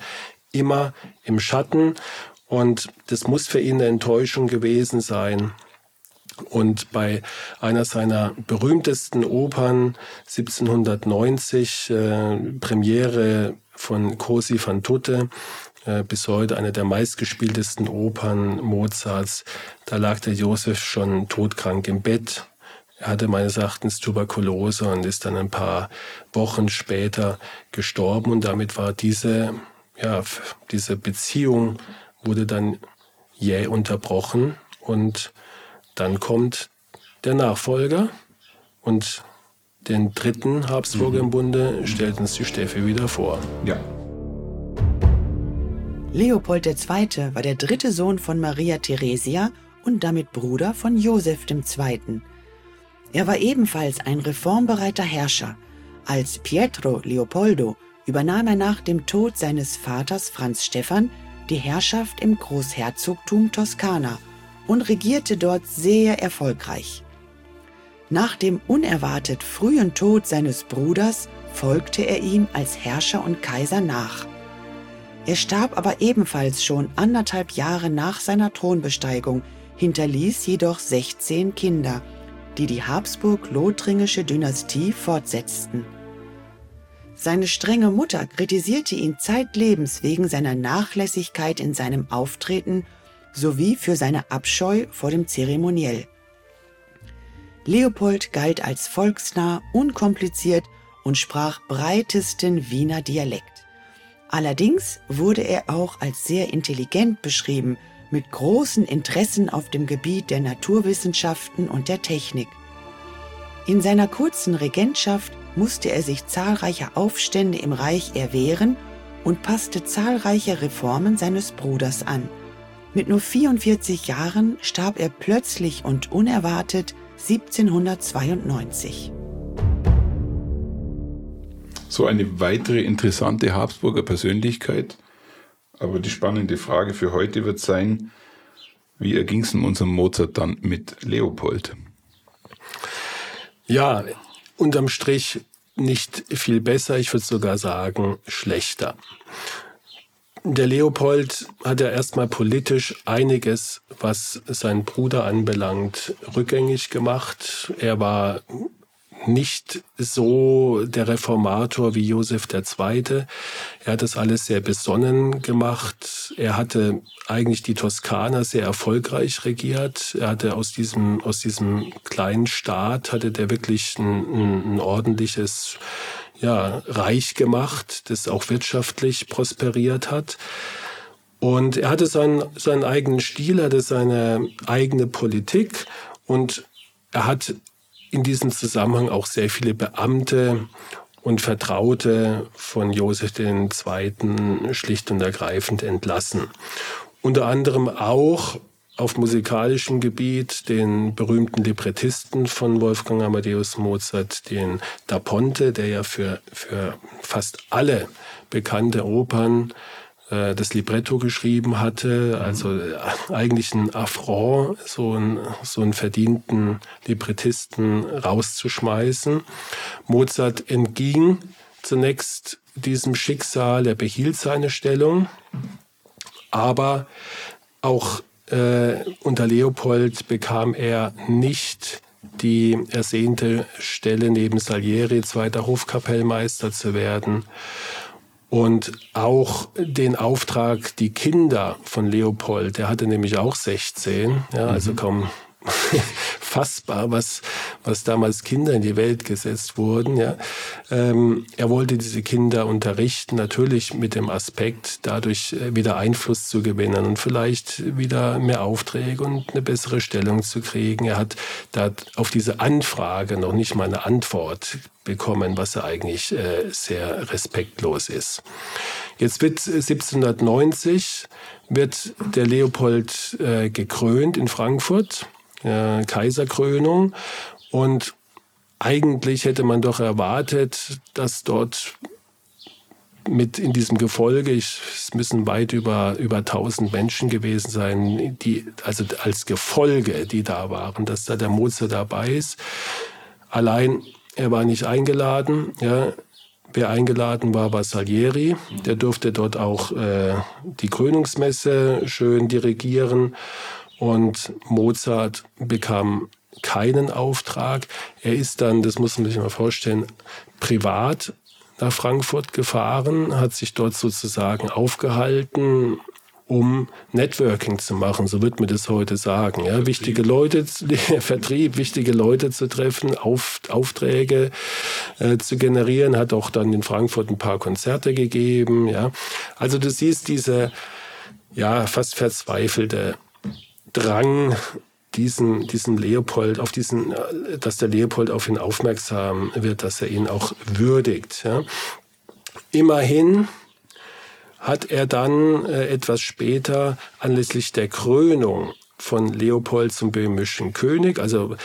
immer 0.51 0.93
im 1.23 1.39
Schatten 1.39 1.93
und 2.47 2.89
das 3.07 3.27
muss 3.27 3.47
für 3.47 3.59
ihn 3.59 3.75
eine 3.75 3.85
Enttäuschung 3.85 4.47
gewesen 4.47 5.01
sein. 5.01 5.51
Und 6.49 6.91
bei 6.91 7.21
einer 7.59 7.85
seiner 7.85 8.33
berühmtesten 8.47 9.23
Opern 9.23 9.97
1790, 10.27 11.89
äh, 11.89 12.37
Premiere 12.59 13.55
von 13.71 14.17
Cosi 14.17 14.59
van 14.63 14.83
Tutte, 14.83 15.29
äh, 15.85 16.03
bis 16.03 16.27
heute 16.27 16.57
eine 16.57 16.71
der 16.71 16.83
meistgespieltesten 16.83 17.87
Opern 17.87 18.57
Mozarts, 18.57 19.45
da 19.85 19.95
lag 19.95 20.19
der 20.19 20.33
Josef 20.33 20.79
schon 20.79 21.29
todkrank 21.29 21.87
im 21.87 22.01
Bett. 22.01 22.45
Er 22.97 23.07
hatte 23.07 23.29
meines 23.29 23.55
Erachtens 23.55 23.99
Tuberkulose 23.99 24.91
und 24.91 25.05
ist 25.05 25.23
dann 25.25 25.37
ein 25.37 25.49
paar 25.49 25.89
Wochen 26.33 26.67
später 26.67 27.39
gestorben 27.71 28.31
und 28.31 28.43
damit 28.43 28.77
war 28.77 28.91
diese, 28.91 29.53
ja, 30.01 30.21
diese 30.71 30.97
Beziehung 30.97 31.77
wurde 32.23 32.45
dann 32.45 32.77
jäh 33.33 33.67
unterbrochen 33.67 34.57
und 34.81 35.31
dann 35.99 36.19
kommt 36.19 36.69
der 37.23 37.33
Nachfolger 37.33 38.09
und 38.81 39.23
den 39.81 40.13
dritten 40.13 40.69
Habsburger 40.69 41.19
mhm. 41.19 41.25
im 41.25 41.29
Bunde 41.29 41.87
stellt 41.87 42.19
uns 42.19 42.33
die 42.33 42.45
Steffi 42.45 42.85
wieder 42.85 43.07
vor. 43.07 43.39
Ja. 43.65 43.77
Leopold 46.11 46.65
II. 46.65 47.33
war 47.33 47.41
der 47.41 47.55
dritte 47.55 47.91
Sohn 47.91 48.17
von 48.17 48.39
Maria 48.39 48.77
Theresia 48.77 49.51
und 49.83 50.03
damit 50.03 50.31
Bruder 50.31 50.73
von 50.73 50.97
Joseph 50.97 51.45
II. 51.49 52.21
Er 53.11 53.27
war 53.27 53.37
ebenfalls 53.37 53.99
ein 53.99 54.19
reformbereiter 54.19 55.03
Herrscher. 55.03 55.57
Als 56.05 56.39
Pietro 56.39 57.01
Leopoldo 57.03 57.75
übernahm 58.05 58.47
er 58.47 58.55
nach 58.55 58.81
dem 58.81 59.05
Tod 59.05 59.37
seines 59.37 59.77
Vaters 59.77 60.29
Franz 60.29 60.63
Stephan 60.63 61.09
die 61.49 61.57
Herrschaft 61.57 62.21
im 62.21 62.37
Großherzogtum 62.37 63.51
Toskana 63.51 64.19
und 64.69 64.83
regierte 64.83 65.35
dort 65.35 65.65
sehr 65.65 66.21
erfolgreich. 66.21 67.03
Nach 68.11 68.35
dem 68.35 68.61
unerwartet 68.67 69.43
frühen 69.43 69.95
Tod 69.95 70.27
seines 70.27 70.63
Bruders 70.63 71.27
folgte 71.51 72.03
er 72.03 72.21
ihm 72.21 72.47
als 72.53 72.77
Herrscher 72.77 73.23
und 73.23 73.41
Kaiser 73.41 73.81
nach. 73.81 74.27
Er 75.25 75.35
starb 75.35 75.75
aber 75.75 76.01
ebenfalls 76.01 76.63
schon 76.63 76.89
anderthalb 76.95 77.51
Jahre 77.51 77.89
nach 77.89 78.19
seiner 78.19 78.53
Thronbesteigung, 78.53 79.41
hinterließ 79.75 80.45
jedoch 80.45 80.77
16 80.77 81.55
Kinder, 81.55 82.03
die 82.59 82.67
die 82.67 82.83
Habsburg-Lothringische 82.83 84.23
Dynastie 84.23 84.91
fortsetzten. 84.91 85.83
Seine 87.15 87.47
strenge 87.47 87.89
Mutter 87.89 88.27
kritisierte 88.27 88.95
ihn 88.95 89.17
zeitlebens 89.19 90.03
wegen 90.03 90.27
seiner 90.27 90.53
Nachlässigkeit 90.53 91.59
in 91.59 91.73
seinem 91.73 92.05
Auftreten 92.11 92.85
sowie 93.39 93.75
für 93.75 93.95
seine 93.95 94.29
Abscheu 94.29 94.85
vor 94.91 95.11
dem 95.11 95.27
Zeremoniell. 95.27 96.07
Leopold 97.65 98.33
galt 98.33 98.63
als 98.63 98.87
volksnah, 98.87 99.61
unkompliziert 99.73 100.65
und 101.03 101.17
sprach 101.17 101.61
breitesten 101.67 102.69
Wiener 102.69 103.01
Dialekt. 103.01 103.65
Allerdings 104.29 104.99
wurde 105.07 105.41
er 105.41 105.63
auch 105.69 106.01
als 106.01 106.23
sehr 106.23 106.53
intelligent 106.53 107.21
beschrieben, 107.21 107.77
mit 108.11 108.31
großen 108.31 108.85
Interessen 108.85 109.49
auf 109.49 109.69
dem 109.69 109.85
Gebiet 109.85 110.29
der 110.29 110.39
Naturwissenschaften 110.39 111.67
und 111.67 111.89
der 111.89 112.01
Technik. 112.01 112.47
In 113.67 113.81
seiner 113.81 114.07
kurzen 114.07 114.55
Regentschaft 114.55 115.31
musste 115.55 115.91
er 115.91 116.01
sich 116.01 116.25
zahlreicher 116.25 116.91
Aufstände 116.95 117.59
im 117.59 117.73
Reich 117.73 118.15
erwehren 118.15 118.77
und 119.23 119.43
passte 119.43 119.83
zahlreiche 119.83 120.61
Reformen 120.61 121.17
seines 121.17 121.51
Bruders 121.51 122.05
an. 122.05 122.29
Mit 122.93 123.07
nur 123.07 123.19
44 123.19 124.07
Jahren 124.07 124.57
starb 124.61 124.99
er 124.99 125.09
plötzlich 125.09 125.85
und 125.85 126.11
unerwartet 126.11 126.95
1792. 127.19 129.11
So 131.87 132.07
eine 132.07 132.39
weitere 132.39 132.81
interessante 132.81 133.53
Habsburger 133.53 134.01
Persönlichkeit. 134.03 134.97
Aber 135.77 135.99
die 135.99 136.09
spannende 136.09 136.57
Frage 136.57 136.93
für 136.95 137.11
heute 137.13 137.45
wird 137.45 137.59
sein, 137.59 138.11
wie 138.97 139.15
erging 139.15 139.43
es 139.43 139.53
in 139.53 139.63
unserem 139.63 139.93
Mozart 139.93 140.37
dann 140.37 140.57
mit 140.61 141.03
Leopold? 141.03 141.75
Ja, 143.67 144.03
unterm 144.57 144.89
Strich 144.89 145.41
nicht 145.75 146.25
viel 146.29 146.59
besser, 146.59 146.97
ich 146.97 147.13
würde 147.13 147.25
sogar 147.25 147.57
sagen 147.57 148.17
schlechter. 148.27 148.95
Der 150.43 150.67
Leopold 150.67 151.47
hat 151.65 151.81
ja 151.81 151.89
erstmal 151.89 152.27
politisch 152.27 152.95
einiges, 153.05 153.81
was 153.99 154.41
seinen 154.47 154.85
Bruder 154.85 155.25
anbelangt, 155.25 156.15
rückgängig 156.35 156.89
gemacht. 156.89 157.73
Er 157.79 157.99
war 157.99 158.41
nicht 159.27 159.83
so 159.97 160.85
der 160.85 161.07
Reformator 161.07 161.93
wie 161.95 162.07
Josef 162.07 162.47
II. 162.53 163.25
Er 163.83 163.93
hat 163.93 164.01
das 164.01 164.15
alles 164.15 164.45
sehr 164.45 164.61
besonnen 164.61 165.41
gemacht. 165.41 166.33
Er 166.37 166.55
hatte 166.55 167.01
eigentlich 167.27 167.61
die 167.61 167.73
Toskana 167.73 168.43
sehr 168.43 168.63
erfolgreich 168.63 169.45
regiert. 169.45 170.15
Er 170.19 170.29
hatte 170.29 170.55
aus 170.55 170.71
diesem, 170.71 171.21
aus 171.21 171.39
diesem 171.41 171.93
kleinen 172.05 172.47
Staat, 172.47 173.11
hatte 173.11 173.31
der 173.31 173.49
wirklich 173.49 173.97
ein, 173.99 174.05
ein, 174.05 174.75
ein 174.75 174.79
ordentliches 174.79 175.77
ja, 176.41 176.81
reich 176.87 177.35
gemacht, 177.35 178.09
das 178.09 178.27
auch 178.27 178.49
wirtschaftlich 178.49 179.27
prosperiert 179.27 180.11
hat. 180.11 180.37
Und 181.39 181.77
er 181.77 181.89
hatte 181.89 182.07
seinen, 182.07 182.43
seinen 182.57 182.83
eigenen 182.83 183.21
Stil, 183.21 183.63
hatte 183.63 183.81
seine 183.81 184.47
eigene 184.65 185.07
Politik 185.07 185.85
und 186.25 186.65
er 187.11 187.25
hat 187.25 187.53
in 188.11 188.23
diesem 188.23 188.51
Zusammenhang 188.51 189.09
auch 189.09 189.25
sehr 189.25 189.49
viele 189.49 189.73
Beamte 189.73 190.67
und 191.21 191.41
Vertraute 191.41 192.47
von 192.53 192.91
Josef 192.91 193.37
II. 193.39 193.69
schlicht 194.71 195.11
und 195.11 195.21
ergreifend 195.21 195.83
entlassen. 195.83 196.49
Unter 197.21 197.45
anderem 197.45 197.89
auch 197.89 198.59
auf 198.99 199.17
musikalischem 199.17 200.01
Gebiet 200.01 200.67
den 200.67 201.15
berühmten 201.15 201.63
Librettisten 201.63 202.47
von 202.47 202.81
Wolfgang 202.81 203.21
Amadeus 203.23 203.77
Mozart, 203.77 204.49
den 204.49 204.81
Da 205.07 205.19
Ponte, 205.19 205.71
der 205.71 205.87
ja 205.87 206.03
für, 206.03 206.41
für 206.51 206.97
fast 207.21 207.59
alle 207.69 208.09
bekannte 208.49 209.05
Opern 209.05 209.73
äh, 210.29 210.53
das 210.53 210.73
Libretto 210.73 211.17
geschrieben 211.17 211.79
hatte. 211.79 212.41
Also 212.43 212.77
äh, 212.77 212.95
eigentlich 213.29 213.73
ein 213.73 213.95
Affront, 213.95 214.77
so 214.85 215.13
einen, 215.13 215.39
so 215.63 215.81
einen 215.81 215.93
verdienten 215.93 216.79
Librettisten 217.05 218.05
rauszuschmeißen. 218.05 219.41
Mozart 220.07 220.69
entging 220.69 221.37
zunächst 221.81 222.59
diesem 222.75 223.15
Schicksal, 223.15 223.87
er 223.87 223.95
behielt 223.95 224.35
seine 224.35 224.69
Stellung 224.69 225.27
Aber 226.51 227.07
auch 227.81 228.21
äh, 228.51 229.03
unter 229.23 229.47
Leopold 229.47 230.27
bekam 230.27 230.73
er 230.73 231.13
nicht 231.27 232.01
die 232.41 232.77
ersehnte 232.89 233.65
Stelle 233.79 234.29
neben 234.29 234.59
Salieri, 234.59 235.21
zweiter 235.21 235.67
Hofkapellmeister 235.67 236.71
zu 236.71 236.93
werden. 236.93 237.45
Und 238.49 238.91
auch 239.13 239.69
den 239.77 240.15
Auftrag, 240.15 240.95
die 240.97 241.11
Kinder 241.11 241.77
von 241.83 242.07
Leopold, 242.07 242.77
der 242.77 242.89
hatte 242.89 243.05
nämlich 243.05 243.37
auch 243.37 243.55
16, 243.55 244.43
ja, 244.53 244.67
also 244.67 244.91
mhm. 244.91 244.95
kaum 244.95 245.29
fassbar, 246.39 247.11
was, 247.11 247.41
was 247.83 248.03
damals 248.03 248.43
Kinder 248.43 248.73
in 248.73 248.81
die 248.81 248.95
Welt 248.95 249.25
gesetzt 249.25 249.77
wurden. 249.77 250.15
Ja. 250.17 250.37
Ähm, 250.89 251.45
er 251.57 251.69
wollte 251.69 251.97
diese 251.97 252.21
Kinder 252.21 252.65
unterrichten, 252.65 253.35
natürlich 253.35 253.93
mit 253.93 254.15
dem 254.15 254.29
Aspekt, 254.29 254.99
dadurch 255.01 255.53
äh, 255.53 255.75
wieder 255.75 255.97
Einfluss 255.97 256.47
zu 256.47 256.63
gewinnen 256.63 257.05
und 257.05 257.19
vielleicht 257.19 257.97
wieder 257.97 258.39
mehr 258.39 258.63
Aufträge 258.63 259.23
und 259.23 259.51
eine 259.51 259.61
bessere 259.61 259.99
Stellung 259.99 260.41
zu 260.41 260.61
kriegen. 260.61 261.05
Er 261.05 261.17
hat 261.17 261.35
da 261.73 261.91
auf 262.15 262.31
diese 262.31 262.59
Anfrage 262.61 263.37
noch 263.37 263.53
nicht 263.53 263.75
mal 263.75 263.85
eine 263.85 264.05
Antwort 264.05 264.77
bekommen, 265.03 265.57
was 265.57 265.75
er 265.75 265.83
eigentlich 265.83 266.31
äh, 266.31 266.69
sehr 266.71 267.31
respektlos 267.31 268.09
ist. 268.09 268.43
Jetzt 269.17 269.41
wird 269.41 269.59
1790 269.67 271.25
wird 271.67 272.13
der 272.33 272.47
Leopold 272.47 273.37
äh, 273.39 273.69
gekrönt 273.69 274.37
in 274.37 274.47
Frankfurt 274.47 275.27
äh, 275.63 276.03
Kaiserkrönung. 276.03 277.13
Und 277.71 278.13
eigentlich 278.79 279.45
hätte 279.45 279.63
man 279.63 279.81
doch 279.81 279.99
erwartet, 279.99 280.99
dass 281.13 281.43
dort 281.43 281.95
mit 283.27 283.59
in 283.59 283.73
diesem 283.73 283.97
Gefolge, 283.97 284.51
ich, 284.51 284.79
es 284.93 285.13
müssen 285.13 285.45
weit 285.45 285.73
über, 285.73 286.15
über 286.17 286.37
1000 286.37 286.91
Menschen 286.91 287.29
gewesen 287.29 287.69
sein, 287.69 288.37
die, 288.41 288.65
also 288.83 289.03
als 289.23 289.45
Gefolge, 289.45 290.25
die 290.25 290.43
da 290.43 290.69
waren, 290.69 291.05
dass 291.05 291.25
da 291.25 291.35
der 291.35 291.49
Mozart 291.49 291.91
dabei 291.91 292.29
ist. 292.29 292.57
Allein, 293.49 294.01
er 294.35 294.51
war 294.51 294.63
nicht 294.63 294.85
eingeladen, 294.85 295.73
ja. 295.81 296.13
Wer 296.71 296.89
eingeladen 296.89 297.55
war, 297.55 297.73
war 297.73 297.83
Salieri. 297.83 298.55
Der 298.85 298.95
durfte 298.95 299.31
dort 299.31 299.57
auch 299.57 299.91
äh, 299.91 300.35
die 300.63 300.87
Krönungsmesse 300.87 302.03
schön 302.05 302.47
dirigieren. 302.47 303.35
Und 303.99 304.53
Mozart 304.69 305.43
bekam 305.59 306.29
keinen 306.61 307.11
Auftrag. 307.11 307.87
Er 308.21 308.33
ist 308.33 308.61
dann, 308.61 308.81
das 308.81 308.97
muss 308.97 309.17
man 309.17 309.29
sich 309.29 309.37
mal 309.37 309.49
vorstellen, 309.49 310.07
privat 310.59 311.33
nach 311.79 311.93
Frankfurt 311.93 312.53
gefahren, 312.53 313.39
hat 313.39 313.53
sich 313.53 313.73
dort 313.73 313.93
sozusagen 313.93 314.69
aufgehalten, 314.69 315.99
um 316.45 316.87
Networking 317.11 317.77
zu 317.77 317.93
machen, 317.93 318.25
so 318.25 318.41
wird 318.41 318.59
man 318.59 318.67
das 318.67 318.89
heute 318.89 319.17
sagen. 319.17 319.65
Ja, 319.65 319.85
wichtige 319.85 320.23
Leute, 320.23 320.65
Vertrieb, 321.19 321.77
wichtige 321.77 322.11
Leute 322.11 322.49
zu 322.49 322.67
treffen, 322.67 323.15
Auf, 323.15 323.61
Aufträge 323.69 324.49
äh, 325.19 325.37
zu 325.37 325.57
generieren, 325.57 326.17
hat 326.17 326.33
auch 326.33 326.49
dann 326.49 326.73
in 326.73 326.81
Frankfurt 326.81 327.29
ein 327.29 327.37
paar 327.37 327.59
Konzerte 327.59 328.15
gegeben. 328.15 328.87
Ja, 328.87 329.11
also 329.57 329.77
du 329.77 329.91
siehst 329.91 330.27
diese 330.27 330.71
ja 331.53 331.85
fast 331.85 332.15
verzweifelte 332.15 333.15
Drang, 333.93 334.55
diesen, 335.15 335.67
diesen 335.67 335.97
Leopold, 335.97 336.59
auf 336.59 336.71
diesen, 336.71 337.13
dass 337.59 337.77
der 337.77 337.87
Leopold 337.87 338.29
auf 338.29 338.47
ihn 338.47 338.57
aufmerksam 338.57 339.51
wird, 339.55 339.83
dass 339.83 340.01
er 340.01 340.07
ihn 340.07 340.27
auch 340.27 340.53
würdigt. 340.71 341.43
Ja. 341.43 341.63
Immerhin 342.71 343.47
hat 344.59 344.91
er 344.91 345.07
dann 345.07 345.65
äh, 345.65 345.87
etwas 345.87 346.21
später 346.21 346.97
anlässlich 347.19 347.71
der 347.71 347.87
Krönung 347.87 348.73
von 348.99 349.33
Leopold 349.33 349.91
zum 349.91 350.11
böhmischen 350.11 350.73
König. 350.73 351.19
Also 351.19 351.55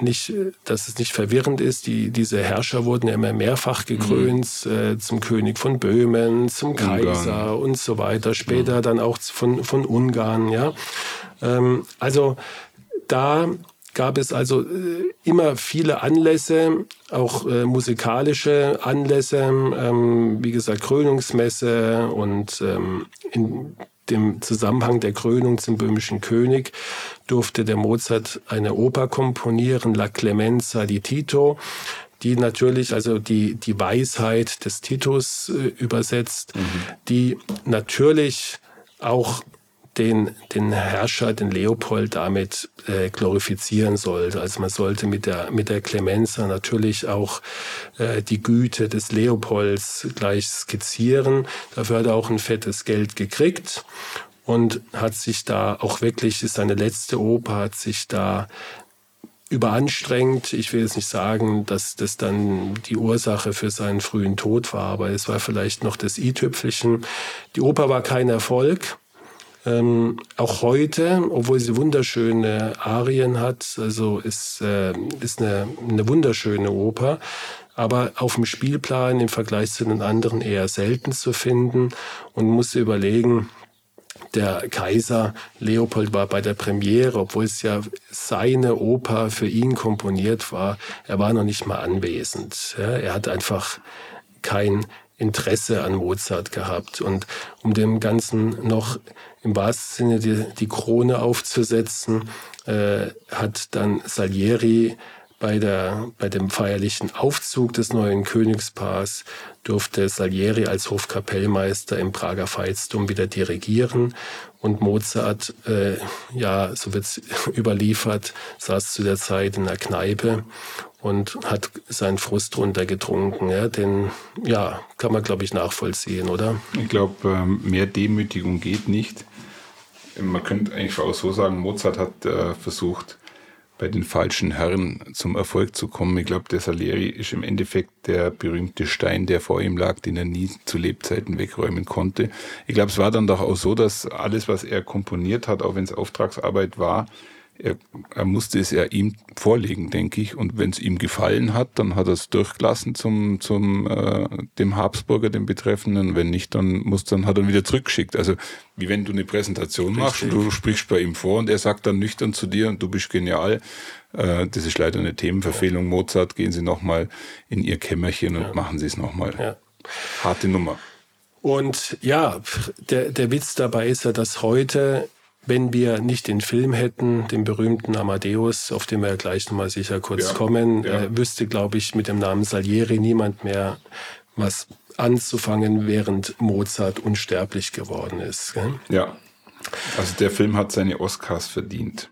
nicht, 0.00 0.32
dass 0.64 0.88
es 0.88 0.98
nicht 0.98 1.12
verwirrend 1.12 1.60
ist. 1.60 1.86
Die, 1.86 2.10
diese 2.10 2.42
Herrscher 2.42 2.84
wurden 2.84 3.08
ja 3.08 3.14
immer 3.14 3.32
mehrfach 3.32 3.84
gekrönt 3.84 4.48
mhm. 4.64 4.72
äh, 4.72 4.98
zum 4.98 5.20
König 5.20 5.58
von 5.58 5.78
Böhmen, 5.78 6.48
zum 6.48 6.76
Kaiser 6.76 7.58
und 7.58 7.78
so 7.78 7.98
weiter. 7.98 8.34
Später 8.34 8.78
mhm. 8.78 8.82
dann 8.82 9.00
auch 9.00 9.18
von, 9.18 9.64
von 9.64 9.84
Ungarn. 9.84 10.48
Ja, 10.48 10.72
ähm, 11.40 11.84
also 11.98 12.36
da 13.08 13.48
gab 13.94 14.18
es 14.18 14.32
also 14.32 14.62
äh, 14.62 15.12
immer 15.24 15.56
viele 15.56 16.02
Anlässe, 16.02 16.86
auch 17.10 17.46
äh, 17.46 17.64
musikalische 17.64 18.80
Anlässe, 18.82 19.38
ähm, 19.38 20.38
wie 20.42 20.52
gesagt 20.52 20.82
Krönungsmesse 20.82 22.08
und 22.08 22.62
ähm, 22.62 23.06
in 23.32 23.76
dem 24.12 24.42
Zusammenhang 24.42 25.00
der 25.00 25.12
Krönung 25.12 25.58
zum 25.58 25.76
böhmischen 25.76 26.20
König 26.20 26.72
durfte 27.26 27.64
der 27.64 27.76
Mozart 27.76 28.40
eine 28.48 28.74
Oper 28.74 29.08
komponieren, 29.08 29.94
La 29.94 30.08
Clemenza 30.08 30.86
di 30.86 31.00
Tito, 31.00 31.58
die 32.22 32.36
natürlich 32.36 32.92
also 32.92 33.18
die, 33.18 33.54
die 33.54 33.78
Weisheit 33.78 34.64
des 34.64 34.80
Titus 34.80 35.48
äh, 35.48 35.68
übersetzt, 35.82 36.54
mhm. 36.54 36.60
die 37.08 37.38
natürlich 37.64 38.58
auch 39.00 39.42
den, 39.98 40.34
den 40.54 40.72
Herrscher, 40.72 41.34
den 41.34 41.50
Leopold 41.50 42.14
damit 42.14 42.70
äh, 42.86 43.10
glorifizieren 43.10 43.96
sollte. 43.96 44.40
Also 44.40 44.60
man 44.60 44.70
sollte 44.70 45.06
mit 45.06 45.26
der, 45.26 45.50
mit 45.50 45.68
der 45.68 45.82
Clemenza 45.82 46.46
natürlich 46.46 47.08
auch 47.08 47.42
äh, 47.98 48.22
die 48.22 48.42
Güte 48.42 48.88
des 48.88 49.12
Leopolds 49.12 50.08
gleich 50.14 50.46
skizzieren. 50.46 51.46
Dafür 51.74 51.98
hat 51.98 52.06
er 52.06 52.14
auch 52.14 52.30
ein 52.30 52.38
fettes 52.38 52.84
Geld 52.84 53.16
gekriegt 53.16 53.84
und 54.46 54.80
hat 54.94 55.14
sich 55.14 55.44
da 55.44 55.76
auch 55.76 56.00
wirklich, 56.00 56.42
ist 56.42 56.54
seine 56.54 56.74
letzte 56.74 57.20
Oper, 57.20 57.56
hat 57.56 57.74
sich 57.74 58.08
da 58.08 58.48
überanstrengt. 59.50 60.54
Ich 60.54 60.72
will 60.72 60.80
jetzt 60.80 60.96
nicht 60.96 61.06
sagen, 61.06 61.66
dass 61.66 61.94
das 61.94 62.16
dann 62.16 62.74
die 62.86 62.96
Ursache 62.96 63.52
für 63.52 63.70
seinen 63.70 64.00
frühen 64.00 64.38
Tod 64.38 64.72
war, 64.72 64.86
aber 64.86 65.10
es 65.10 65.28
war 65.28 65.38
vielleicht 65.38 65.84
noch 65.84 65.96
das 65.96 66.16
i-Tüpfelchen. 66.16 67.04
Die 67.54 67.60
Oper 67.60 67.90
war 67.90 68.02
kein 68.02 68.30
Erfolg. 68.30 68.96
Ähm, 69.64 70.18
auch 70.36 70.62
heute, 70.62 71.22
obwohl 71.30 71.60
sie 71.60 71.76
wunderschöne 71.76 72.72
Arien 72.80 73.38
hat, 73.38 73.76
also 73.78 74.18
ist, 74.18 74.60
äh, 74.60 74.92
ist 75.20 75.40
eine, 75.40 75.68
eine 75.88 76.08
wunderschöne 76.08 76.70
Oper, 76.70 77.20
aber 77.74 78.12
auf 78.16 78.34
dem 78.34 78.44
Spielplan 78.44 79.20
im 79.20 79.28
Vergleich 79.28 79.72
zu 79.72 79.84
den 79.84 80.02
anderen 80.02 80.40
eher 80.40 80.66
selten 80.68 81.12
zu 81.12 81.32
finden 81.32 81.90
und 82.34 82.46
musste 82.46 82.80
überlegen, 82.80 83.48
der 84.34 84.68
Kaiser 84.68 85.34
Leopold 85.58 86.12
war 86.12 86.26
bei 86.26 86.40
der 86.40 86.54
Premiere, 86.54 87.18
obwohl 87.18 87.44
es 87.44 87.62
ja 87.62 87.80
seine 88.10 88.76
Oper 88.76 89.30
für 89.30 89.46
ihn 89.46 89.74
komponiert 89.74 90.52
war, 90.52 90.78
er 91.06 91.18
war 91.18 91.32
noch 91.32 91.44
nicht 91.44 91.66
mal 91.66 91.78
anwesend. 91.78 92.76
Er 92.78 93.12
hat 93.12 93.28
einfach 93.28 93.78
kein 94.40 94.86
Interesse 95.22 95.84
an 95.84 95.94
Mozart 95.94 96.52
gehabt. 96.52 97.00
Und 97.00 97.26
um 97.62 97.72
dem 97.72 98.00
Ganzen 98.00 98.66
noch 98.66 98.98
im 99.42 99.56
wahrsten 99.56 100.08
Sinne 100.08 100.18
die, 100.18 100.44
die 100.54 100.68
Krone 100.68 101.20
aufzusetzen, 101.20 102.28
äh, 102.66 103.06
hat 103.30 103.74
dann 103.74 104.02
Salieri 104.04 104.98
bei, 105.42 105.58
der, 105.58 106.12
bei 106.18 106.28
dem 106.28 106.50
feierlichen 106.50 107.16
Aufzug 107.16 107.72
des 107.72 107.92
neuen 107.92 108.22
Königspaars 108.22 109.24
durfte 109.64 110.08
Salieri 110.08 110.66
als 110.66 110.88
Hofkapellmeister 110.88 111.98
im 111.98 112.12
Prager 112.12 112.46
Veitsdom 112.46 113.08
wieder 113.08 113.26
dirigieren 113.26 114.14
und 114.60 114.80
Mozart, 114.80 115.52
äh, 115.66 115.96
ja, 116.32 116.76
so 116.76 116.94
wird 116.94 117.04
es 117.04 117.20
überliefert, 117.56 118.34
saß 118.58 118.92
zu 118.92 119.02
der 119.02 119.16
Zeit 119.16 119.56
in 119.56 119.64
der 119.64 119.78
Kneipe 119.78 120.44
und 121.00 121.36
hat 121.44 121.72
seinen 121.88 122.18
Frust 122.18 122.56
runtergetrunken. 122.56 123.48
Ja, 123.48 123.66
den 123.66 124.12
ja, 124.44 124.80
kann 124.96 125.12
man, 125.12 125.24
glaube 125.24 125.42
ich, 125.42 125.52
nachvollziehen, 125.52 126.28
oder? 126.28 126.54
Ich 126.80 126.88
glaube, 126.88 127.28
ähm, 127.28 127.60
mehr 127.64 127.86
Demütigung 127.86 128.60
geht 128.60 128.86
nicht. 128.86 129.24
Man 130.20 130.44
könnte 130.44 130.72
eigentlich 130.72 131.00
auch 131.00 131.14
so 131.14 131.32
sagen, 131.32 131.58
Mozart 131.58 131.98
hat 131.98 132.24
äh, 132.24 132.54
versucht, 132.54 133.18
bei 133.78 133.88
den 133.88 134.04
falschen 134.04 134.52
Herren 134.52 135.02
zum 135.12 135.34
Erfolg 135.34 135.74
zu 135.74 135.88
kommen. 135.88 136.16
Ich 136.18 136.26
glaube, 136.26 136.44
der 136.50 136.60
Salieri 136.60 137.08
ist 137.08 137.32
im 137.32 137.42
Endeffekt 137.42 138.06
der 138.06 138.30
berühmte 138.30 138.86
Stein, 138.86 139.26
der 139.26 139.40
vor 139.40 139.60
ihm 139.60 139.76
lag, 139.76 140.00
den 140.00 140.16
er 140.16 140.24
nie 140.24 140.50
zu 140.64 140.78
Lebzeiten 140.78 141.38
wegräumen 141.38 141.84
konnte. 141.84 142.30
Ich 142.66 142.74
glaube, 142.74 142.90
es 142.90 142.98
war 142.98 143.10
dann 143.10 143.26
doch 143.26 143.40
auch 143.40 143.56
so, 143.56 143.74
dass 143.74 144.06
alles, 144.06 144.46
was 144.46 144.62
er 144.62 144.82
komponiert 144.82 145.48
hat, 145.48 145.62
auch 145.62 145.74
wenn 145.74 145.84
es 145.84 145.92
Auftragsarbeit 145.92 146.78
war, 146.78 147.06
er, 147.58 147.76
er 148.14 148.24
musste 148.24 148.58
es 148.58 148.70
ja 148.70 148.84
ihm 148.84 149.14
vorlegen, 149.36 149.90
denke 149.90 150.20
ich. 150.20 150.36
Und 150.36 150.58
wenn 150.58 150.70
es 150.70 150.78
ihm 150.78 150.98
gefallen 150.98 151.54
hat, 151.54 151.70
dann 151.74 151.94
hat 151.94 152.06
er 152.06 152.14
es 152.14 152.28
durchgelassen 152.28 152.94
zum, 152.94 153.40
zum 153.40 153.86
äh, 153.86 154.28
dem 154.58 154.76
Habsburger, 154.76 155.30
dem 155.30 155.46
Betreffenden. 155.46 156.16
Wenn 156.16 156.30
nicht, 156.30 156.54
dann 156.54 156.78
muss 156.78 157.04
dann 157.04 157.26
hat 157.26 157.38
er 157.38 157.44
ihn 157.44 157.48
wieder 157.48 157.64
zurückgeschickt. 157.64 158.16
Also 158.16 158.34
wie 158.76 158.88
wenn 158.88 159.04
du 159.04 159.12
eine 159.12 159.24
Präsentation 159.24 159.94
machst 159.94 160.22
und 160.22 160.32
du 160.32 160.50
sprichst 160.50 160.88
bei 160.88 161.00
ihm 161.00 161.14
vor 161.14 161.38
und 161.38 161.50
er 161.50 161.58
sagt 161.58 161.86
dann 161.86 161.98
nüchtern 161.98 162.32
zu 162.32 162.46
dir 162.46 162.68
und 162.68 162.82
du 162.82 162.88
bist 162.88 163.10
genial. 163.10 163.60
Äh, 164.12 164.46
das 164.48 164.66
ist 164.66 164.78
leider 164.78 164.98
eine 164.98 165.14
Themenverfehlung. 165.14 165.86
Mozart, 165.86 166.36
gehen 166.36 166.52
Sie 166.52 166.62
nochmal 166.62 167.08
in 167.48 167.62
Ihr 167.62 167.78
Kämmerchen 167.78 168.36
und 168.36 168.42
ja. 168.42 168.54
machen 168.54 168.78
Sie 168.78 168.86
es 168.86 168.96
nochmal. 168.96 169.34
Ja. 169.38 169.56
Harte 170.24 170.48
Nummer. 170.48 170.78
Und 171.42 171.98
ja, 172.00 172.40
der, 172.90 173.10
der 173.10 173.30
Witz 173.30 173.54
dabei 173.54 173.88
ist 173.88 174.04
ja, 174.04 174.12
dass 174.12 174.42
heute 174.42 175.08
wenn 175.46 175.72
wir 175.72 176.00
nicht 176.00 176.28
den 176.28 176.40
Film 176.40 176.72
hätten, 176.72 177.26
den 177.28 177.44
berühmten 177.44 177.96
Amadeus, 177.96 178.70
auf 178.70 178.86
den 178.86 179.00
wir 179.02 179.08
ja 179.08 179.16
gleich 179.16 179.46
nochmal 179.46 179.70
sicher 179.70 180.00
kurz 180.00 180.28
ja, 180.28 180.34
kommen, 180.34 180.84
ja. 180.84 181.02
Äh, 181.02 181.16
wüsste, 181.16 181.46
glaube 181.46 181.78
ich, 181.78 181.94
mit 181.94 182.08
dem 182.08 182.18
Namen 182.18 182.44
Salieri 182.44 182.98
niemand 182.98 183.42
mehr 183.44 183.78
was 184.36 184.68
anzufangen, 184.96 185.86
während 185.86 186.40
Mozart 186.40 187.00
unsterblich 187.00 187.72
geworden 187.72 188.20
ist. 188.20 188.54
Gell? 188.54 188.74
Ja, 188.88 189.16
also 189.96 190.14
der 190.18 190.30
Film 190.30 190.56
hat 190.56 190.72
seine 190.72 191.00
Oscars 191.00 191.46
verdient. 191.46 192.10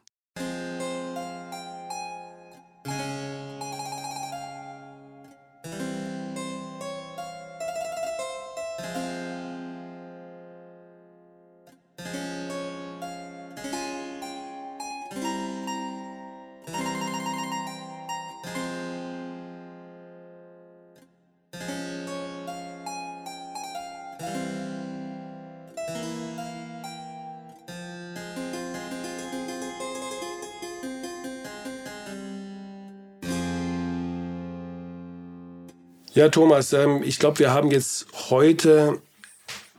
Ja, 36.21 36.29
Thomas, 36.29 36.75
ähm, 36.75 37.03
ich 37.03 37.19
glaube, 37.19 37.39
wir 37.39 37.51
haben 37.51 37.71
jetzt 37.71 38.07
heute 38.29 39.01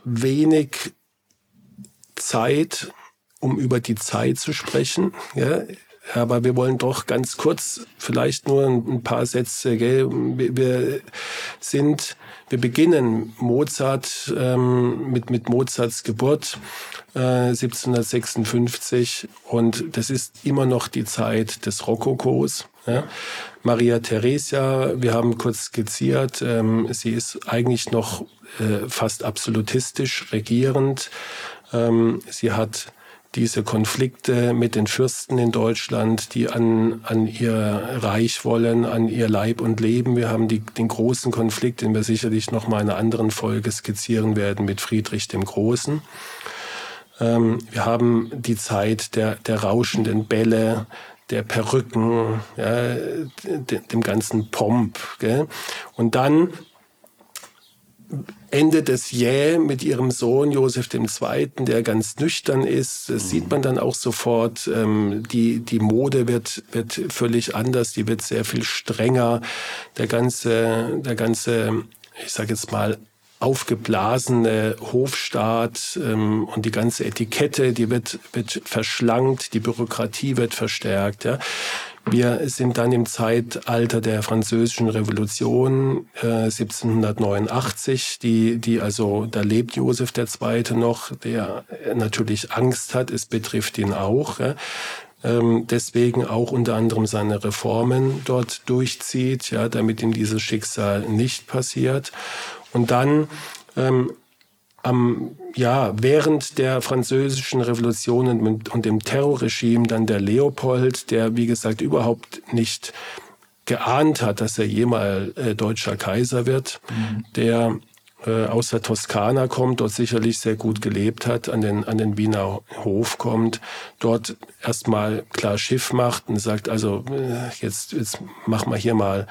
wenig 0.02 0.92
Zeit, 2.16 2.92
um 3.38 3.60
über 3.60 3.78
die 3.78 3.94
Zeit 3.94 4.40
zu 4.40 4.52
sprechen. 4.52 5.14
Ja? 5.36 5.62
Aber 6.14 6.42
wir 6.42 6.56
wollen 6.56 6.78
doch 6.78 7.06
ganz 7.06 7.36
kurz, 7.36 7.86
vielleicht 7.96 8.48
nur 8.48 8.66
ein 8.66 9.04
paar 9.04 9.24
Sätze. 9.24 9.76
Gell? 9.76 10.08
Wir 10.10 11.02
sind, 11.60 12.16
wir 12.52 12.60
beginnen 12.60 13.32
Mozart 13.38 14.30
ähm, 14.36 15.10
mit 15.10 15.30
mit 15.30 15.48
Mozarts 15.48 16.02
Geburt 16.02 16.58
äh, 17.14 17.48
1756 17.48 19.26
und 19.48 19.96
das 19.96 20.10
ist 20.10 20.44
immer 20.44 20.66
noch 20.66 20.88
die 20.88 21.06
Zeit 21.06 21.64
des 21.64 21.86
Rokokos. 21.86 22.68
Ja? 22.86 23.04
Maria 23.62 24.00
Theresia, 24.00 25.00
wir 25.00 25.14
haben 25.14 25.38
kurz 25.38 25.64
skizziert, 25.64 26.42
ähm, 26.42 26.92
sie 26.92 27.12
ist 27.12 27.48
eigentlich 27.48 27.90
noch 27.90 28.26
äh, 28.60 28.86
fast 28.86 29.24
absolutistisch 29.24 30.30
regierend. 30.30 31.10
Ähm, 31.72 32.20
sie 32.28 32.52
hat 32.52 32.92
diese 33.34 33.62
Konflikte 33.62 34.52
mit 34.52 34.74
den 34.74 34.86
Fürsten 34.86 35.38
in 35.38 35.52
Deutschland, 35.52 36.34
die 36.34 36.48
an, 36.48 37.00
an 37.04 37.26
ihr 37.26 37.98
Reich 38.02 38.44
wollen, 38.44 38.84
an 38.84 39.08
ihr 39.08 39.28
Leib 39.28 39.62
und 39.62 39.80
Leben. 39.80 40.16
Wir 40.16 40.28
haben 40.28 40.48
die, 40.48 40.60
den 40.60 40.88
großen 40.88 41.32
Konflikt, 41.32 41.80
den 41.80 41.94
wir 41.94 42.02
sicherlich 42.02 42.50
noch 42.50 42.68
mal 42.68 42.82
in 42.82 42.90
einer 42.90 42.98
anderen 42.98 43.30
Folge 43.30 43.72
skizzieren 43.72 44.36
werden, 44.36 44.66
mit 44.66 44.82
Friedrich 44.82 45.28
dem 45.28 45.44
Großen. 45.44 46.02
Ähm, 47.20 47.58
wir 47.70 47.86
haben 47.86 48.30
die 48.34 48.56
Zeit 48.56 49.16
der, 49.16 49.36
der 49.36 49.62
rauschenden 49.62 50.26
Bälle, 50.26 50.86
der 51.30 51.42
Perücken, 51.42 52.40
ja, 52.58 52.94
dem 53.44 54.02
ganzen 54.02 54.50
Pomp. 54.50 54.98
Gell? 55.18 55.48
Und 55.96 56.14
dann 56.14 56.50
endet 58.52 58.88
es 58.88 59.10
jäh 59.10 59.58
mit 59.58 59.82
ihrem 59.82 60.10
Sohn 60.10 60.52
Josef 60.52 60.88
II., 60.92 61.50
der 61.58 61.82
ganz 61.82 62.16
nüchtern 62.16 62.64
ist. 62.64 63.08
Das 63.08 63.24
mhm. 63.24 63.28
sieht 63.28 63.50
man 63.50 63.62
dann 63.62 63.78
auch 63.78 63.94
sofort. 63.94 64.70
Ähm, 64.72 65.24
die, 65.30 65.60
die 65.60 65.78
Mode 65.80 66.28
wird, 66.28 66.62
wird 66.70 67.00
völlig 67.08 67.56
anders, 67.56 67.92
die 67.92 68.06
wird 68.06 68.22
sehr 68.22 68.44
viel 68.44 68.62
strenger. 68.62 69.40
Der 69.96 70.06
ganze, 70.06 71.00
der 71.04 71.14
ganze, 71.14 71.84
ich 72.24 72.32
sage 72.32 72.50
jetzt 72.50 72.70
mal, 72.70 72.98
aufgeblasene 73.40 74.76
Hofstaat 74.92 75.98
ähm, 76.00 76.44
und 76.44 76.64
die 76.64 76.70
ganze 76.70 77.04
Etikette, 77.04 77.72
die 77.72 77.90
wird, 77.90 78.20
wird 78.32 78.60
verschlankt, 78.64 79.54
die 79.54 79.60
Bürokratie 79.60 80.36
wird 80.36 80.54
verstärkt. 80.54 81.24
Ja. 81.24 81.38
Wir 82.06 82.48
sind 82.48 82.78
dann 82.78 82.92
im 82.92 83.06
Zeitalter 83.06 84.00
der 84.00 84.22
französischen 84.22 84.88
Revolution 84.88 86.08
äh, 86.22 86.44
1789, 86.44 88.18
die, 88.20 88.58
die 88.58 88.80
also, 88.80 89.26
da 89.26 89.40
lebt 89.40 89.76
Josef 89.76 90.12
II. 90.16 90.74
noch, 90.74 91.14
der 91.16 91.64
natürlich 91.94 92.52
Angst 92.52 92.94
hat, 92.94 93.10
es 93.10 93.26
betrifft 93.26 93.78
ihn 93.78 93.92
auch. 93.92 94.40
Ja 94.40 94.54
ähm, 95.24 95.66
deswegen 95.68 96.24
auch 96.24 96.50
unter 96.50 96.74
anderem 96.74 97.06
seine 97.06 97.42
Reformen 97.44 98.22
dort 98.24 98.68
durchzieht, 98.68 99.50
ja, 99.50 99.68
damit 99.68 100.02
ihm 100.02 100.12
dieses 100.12 100.42
Schicksal 100.42 101.00
nicht 101.00 101.46
passiert. 101.46 102.12
Und 102.72 102.90
dann 102.90 103.28
ähm, 103.76 104.12
am, 104.82 105.36
ja, 105.54 105.92
während 105.96 106.58
der 106.58 106.82
französischen 106.82 107.60
Revolution 107.60 108.28
und, 108.28 108.68
und 108.70 108.84
dem 108.84 109.00
Terrorregime 109.00 109.86
dann 109.86 110.06
der 110.06 110.20
Leopold, 110.20 111.10
der 111.10 111.36
wie 111.36 111.46
gesagt 111.46 111.80
überhaupt 111.80 112.42
nicht 112.52 112.92
geahnt 113.64 114.22
hat, 114.22 114.40
dass 114.40 114.58
er 114.58 114.66
jemals 114.66 115.36
äh, 115.36 115.54
deutscher 115.54 115.96
Kaiser 115.96 116.46
wird, 116.46 116.80
mhm. 116.90 117.24
der 117.36 117.76
äh, 118.26 118.46
aus 118.46 118.70
der 118.70 118.82
Toskana 118.82 119.48
kommt, 119.48 119.80
dort 119.80 119.92
sicherlich 119.92 120.38
sehr 120.38 120.56
gut 120.56 120.80
gelebt 120.80 121.26
hat, 121.26 121.48
an 121.48 121.60
den, 121.60 121.84
an 121.84 121.98
den 121.98 122.16
Wiener 122.16 122.60
Hof 122.84 123.18
kommt, 123.18 123.60
dort 123.98 124.36
erstmal 124.62 125.24
klar 125.32 125.58
Schiff 125.58 125.92
macht 125.92 126.28
und 126.28 126.38
sagt, 126.38 126.68
also 126.68 127.04
äh, 127.10 127.50
jetzt, 127.60 127.92
jetzt 127.92 128.18
machen 128.46 128.70
wir 128.70 128.76
hier 128.76 128.94
mal 128.94 129.26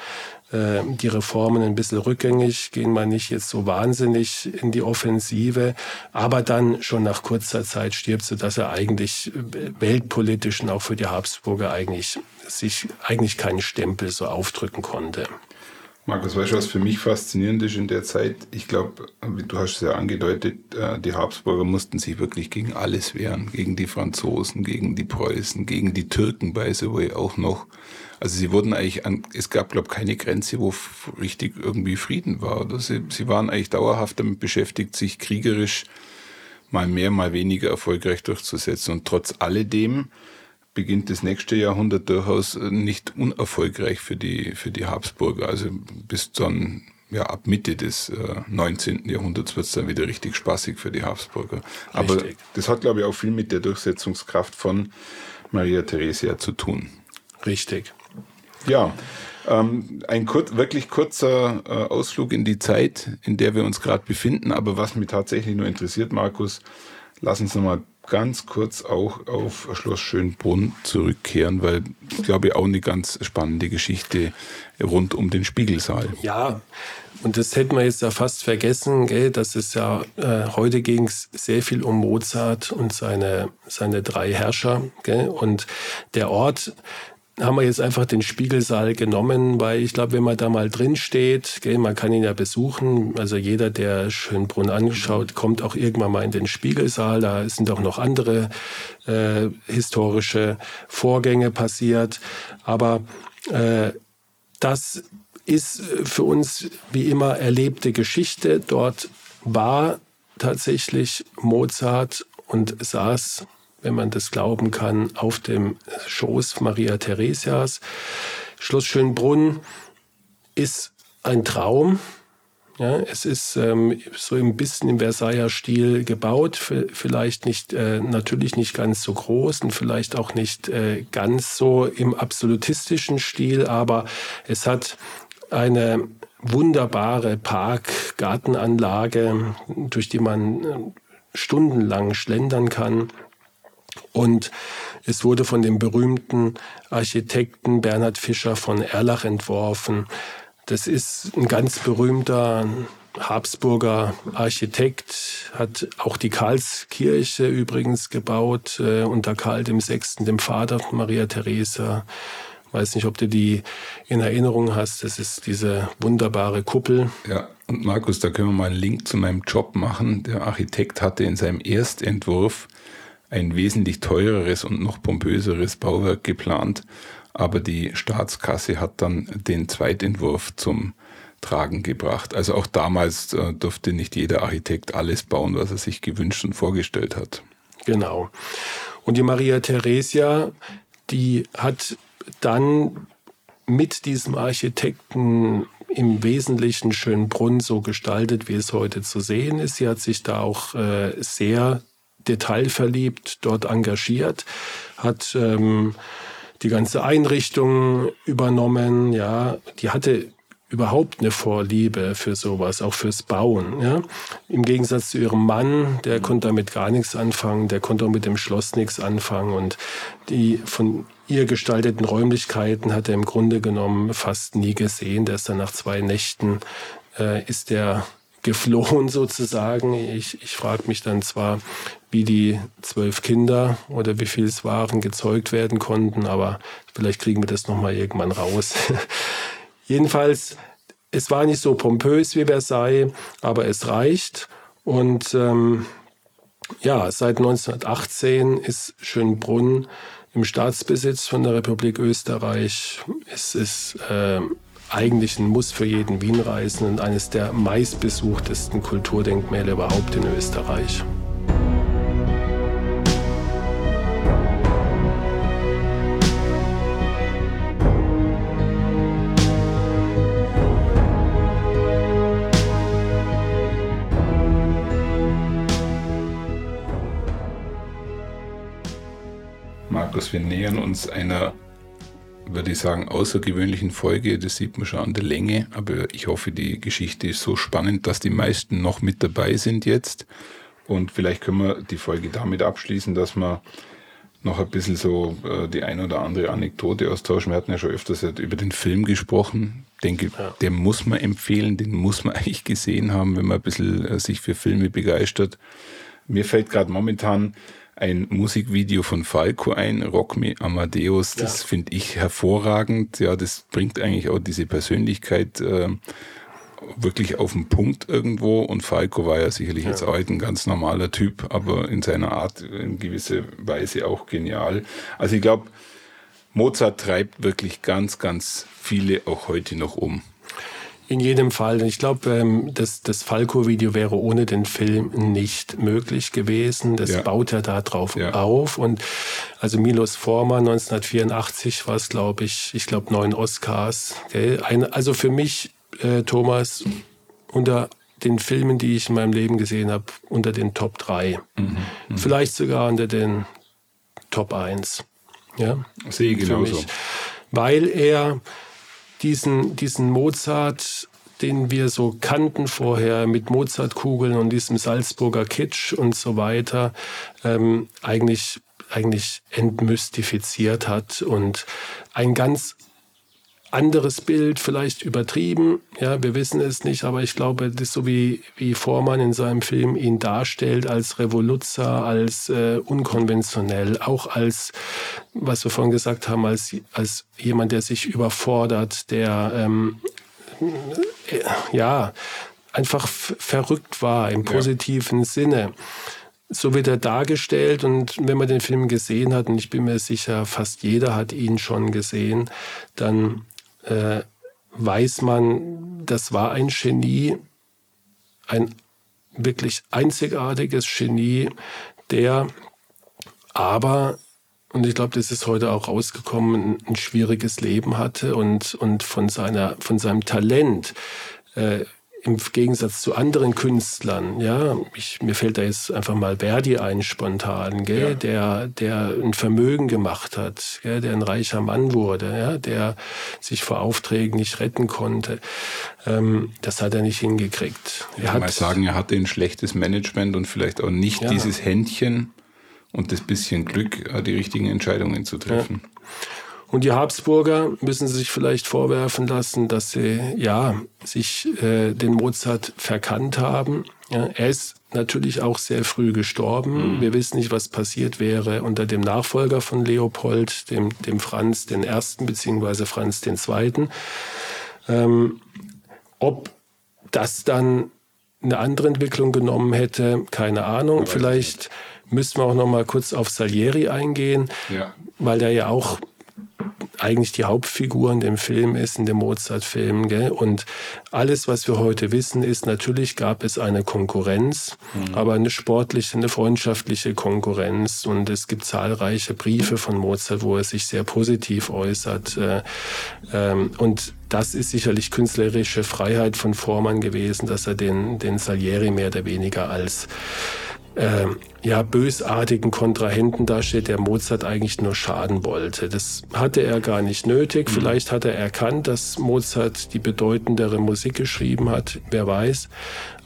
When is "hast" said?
19.57-19.75, 164.75-165.03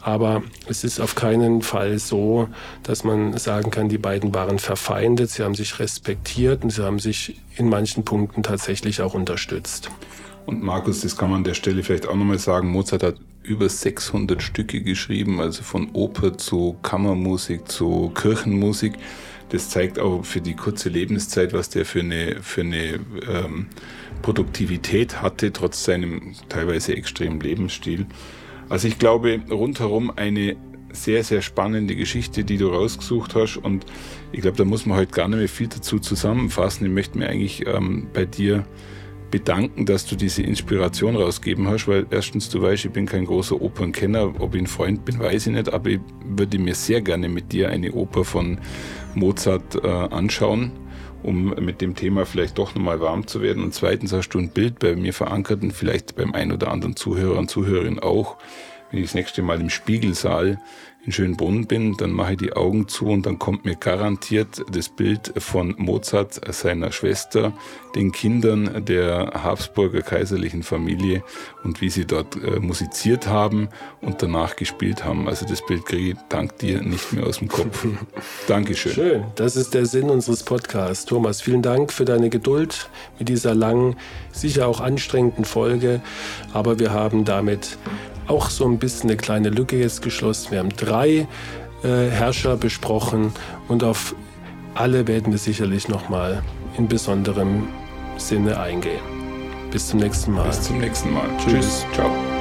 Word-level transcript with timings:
Aber 0.00 0.44
es 0.68 0.84
ist 0.84 1.00
auf 1.00 1.16
keinen 1.16 1.62
Fall 1.62 1.98
so, 1.98 2.48
dass 2.84 3.02
man 3.02 3.36
sagen 3.38 3.72
kann, 3.72 3.88
die 3.88 3.98
beiden 3.98 4.32
waren 4.34 4.60
verfeindet, 4.60 5.30
sie 5.30 5.42
haben 5.42 5.56
sich 5.56 5.80
respektiert 5.80 6.62
und 6.62 6.70
sie 6.70 6.84
haben 6.84 7.00
sich 7.00 7.40
in 7.56 7.68
manchen 7.68 8.04
Punkten 8.04 8.44
tatsächlich 8.44 9.00
auch 9.00 9.14
unterstützt. 9.14 9.90
Und 10.46 10.62
Markus, 10.62 11.00
das 11.00 11.16
kann 11.16 11.30
man 11.30 11.38
an 11.38 11.44
der 11.44 11.54
Stelle 11.54 11.82
vielleicht 11.82 12.06
auch 12.06 12.14
nochmal 12.14 12.38
sagen, 12.38 12.70
Mozart 12.70 13.02
hat 13.02 13.16
über 13.42 13.68
600 13.68 14.40
Stücke 14.40 14.80
geschrieben, 14.80 15.40
also 15.40 15.62
von 15.62 15.90
Oper 15.92 16.38
zu 16.38 16.76
Kammermusik 16.82 17.68
zu 17.68 18.10
Kirchenmusik. 18.14 18.94
Das 19.48 19.70
zeigt 19.70 19.98
auch 19.98 20.24
für 20.24 20.40
die 20.40 20.54
kurze 20.54 20.88
Lebenszeit, 20.88 21.52
was 21.52 21.68
der 21.68 21.84
für 21.84 22.00
eine, 22.00 22.42
für 22.42 22.62
eine 22.62 23.00
ähm, 23.28 23.66
Produktivität 24.22 25.20
hatte, 25.20 25.52
trotz 25.52 25.84
seinem 25.84 26.34
teilweise 26.48 26.96
extremen 26.96 27.40
Lebensstil. 27.40 28.06
Also 28.68 28.88
ich 28.88 28.98
glaube, 28.98 29.40
rundherum 29.50 30.10
eine 30.16 30.56
sehr, 30.92 31.22
sehr 31.22 31.42
spannende 31.42 31.94
Geschichte, 31.94 32.44
die 32.44 32.56
du 32.56 32.68
rausgesucht 32.68 33.34
hast. 33.34 33.56
Und 33.56 33.84
ich 34.32 34.40
glaube, 34.40 34.56
da 34.56 34.64
muss 34.64 34.86
man 34.86 34.96
heute 34.98 35.12
gar 35.12 35.28
nicht 35.28 35.38
mehr 35.38 35.48
viel 35.48 35.68
dazu 35.68 35.98
zusammenfassen. 35.98 36.86
Ich 36.86 36.92
möchte 36.92 37.18
mir 37.18 37.28
eigentlich 37.28 37.66
ähm, 37.66 38.08
bei 38.12 38.24
dir 38.24 38.64
bedanken, 39.30 39.86
dass 39.86 40.06
du 40.06 40.16
diese 40.16 40.42
Inspiration 40.42 41.16
rausgeben 41.16 41.68
hast, 41.68 41.88
weil 41.88 42.06
erstens, 42.10 42.48
du 42.48 42.62
weißt, 42.62 42.86
ich 42.86 42.90
bin 42.92 43.06
kein 43.06 43.24
großer 43.24 43.60
Opernkenner, 43.60 44.40
ob 44.40 44.54
ich 44.54 44.62
ein 44.62 44.66
Freund 44.66 45.04
bin, 45.04 45.18
weiß 45.18 45.48
ich 45.48 45.52
nicht, 45.52 45.72
aber 45.72 45.90
ich 45.90 46.00
würde 46.24 46.58
mir 46.58 46.74
sehr 46.74 47.00
gerne 47.00 47.28
mit 47.28 47.52
dir 47.52 47.68
eine 47.70 47.92
Oper 47.92 48.24
von 48.24 48.58
Mozart 49.14 49.82
äh, 49.82 49.88
anschauen, 49.88 50.72
um 51.22 51.54
mit 51.60 51.80
dem 51.80 51.94
Thema 51.94 52.24
vielleicht 52.24 52.58
doch 52.58 52.74
nochmal 52.74 53.00
warm 53.00 53.26
zu 53.26 53.42
werden. 53.42 53.64
Und 53.64 53.74
zweitens 53.74 54.12
hast 54.12 54.28
du 54.30 54.38
ein 54.38 54.50
Bild 54.50 54.78
bei 54.78 54.94
mir 54.94 55.12
verankert 55.12 55.62
und 55.62 55.72
vielleicht 55.72 56.16
beim 56.16 56.32
ein 56.32 56.52
oder 56.52 56.70
anderen 56.70 56.96
Zuhörer 56.96 57.38
und 57.38 57.50
Zuhörerin 57.50 57.98
auch, 57.98 58.36
wenn 58.90 59.00
ich 59.00 59.06
das 59.06 59.14
nächste 59.14 59.42
Mal 59.42 59.60
im 59.60 59.70
Spiegelsaal 59.70 60.58
in 61.06 61.12
Schönbrunn 61.12 61.66
bin, 61.66 61.96
dann 61.96 62.10
mache 62.10 62.32
ich 62.32 62.38
die 62.38 62.52
Augen 62.52 62.88
zu 62.88 63.06
und 63.06 63.26
dann 63.26 63.38
kommt 63.38 63.64
mir 63.64 63.76
garantiert 63.76 64.62
das 64.72 64.88
Bild 64.88 65.32
von 65.38 65.74
Mozart, 65.78 66.40
seiner 66.52 66.90
Schwester, 66.90 67.52
den 67.94 68.10
Kindern 68.12 68.84
der 68.84 69.30
Habsburger 69.42 70.02
kaiserlichen 70.02 70.64
Familie 70.64 71.22
und 71.62 71.80
wie 71.80 71.90
sie 71.90 72.04
dort 72.04 72.36
äh, 72.36 72.58
musiziert 72.58 73.28
haben 73.28 73.68
und 74.00 74.22
danach 74.22 74.56
gespielt 74.56 75.04
haben. 75.04 75.28
Also 75.28 75.46
das 75.46 75.64
Bild 75.64 75.86
kriege 75.86 76.10
ich 76.10 76.16
dank 76.28 76.58
dir 76.58 76.82
nicht 76.82 77.12
mehr 77.12 77.24
aus 77.24 77.38
dem 77.38 77.48
Kopf. 77.48 77.86
Dankeschön. 78.48 78.92
Schön, 78.92 79.24
das 79.36 79.54
ist 79.56 79.74
der 79.74 79.86
Sinn 79.86 80.10
unseres 80.10 80.42
Podcasts. 80.42 81.04
Thomas, 81.04 81.40
vielen 81.40 81.62
Dank 81.62 81.92
für 81.92 82.04
deine 82.04 82.30
Geduld 82.30 82.90
mit 83.18 83.28
dieser 83.28 83.54
langen, 83.54 83.96
sicher 84.32 84.66
auch 84.66 84.80
anstrengenden 84.80 85.44
Folge. 85.44 86.00
Aber 86.52 86.80
wir 86.80 86.92
haben 86.92 87.24
damit 87.24 87.78
auch 88.26 88.50
so 88.50 88.64
ein 88.66 88.78
bisschen 88.78 89.10
eine 89.10 89.16
kleine 89.16 89.50
Lücke 89.50 89.78
jetzt 89.78 90.02
geschlossen. 90.02 90.52
Wir 90.52 90.58
haben 90.58 90.70
drei 90.70 91.26
äh, 91.82 92.10
Herrscher 92.10 92.56
besprochen 92.56 93.32
und 93.68 93.84
auf 93.84 94.14
alle 94.74 95.06
werden 95.06 95.32
wir 95.32 95.38
sicherlich 95.38 95.88
nochmal 95.88 96.42
in 96.76 96.88
besonderem 96.88 97.68
Sinne 98.18 98.58
eingehen. 98.60 99.00
Bis 99.70 99.88
zum 99.88 100.00
nächsten 100.00 100.32
Mal. 100.32 100.46
Bis 100.46 100.62
zum 100.62 100.78
nächsten 100.78 101.12
Mal. 101.12 101.28
Tschüss. 101.38 101.52
Tschüss. 101.52 101.86
Ciao. 101.94 102.35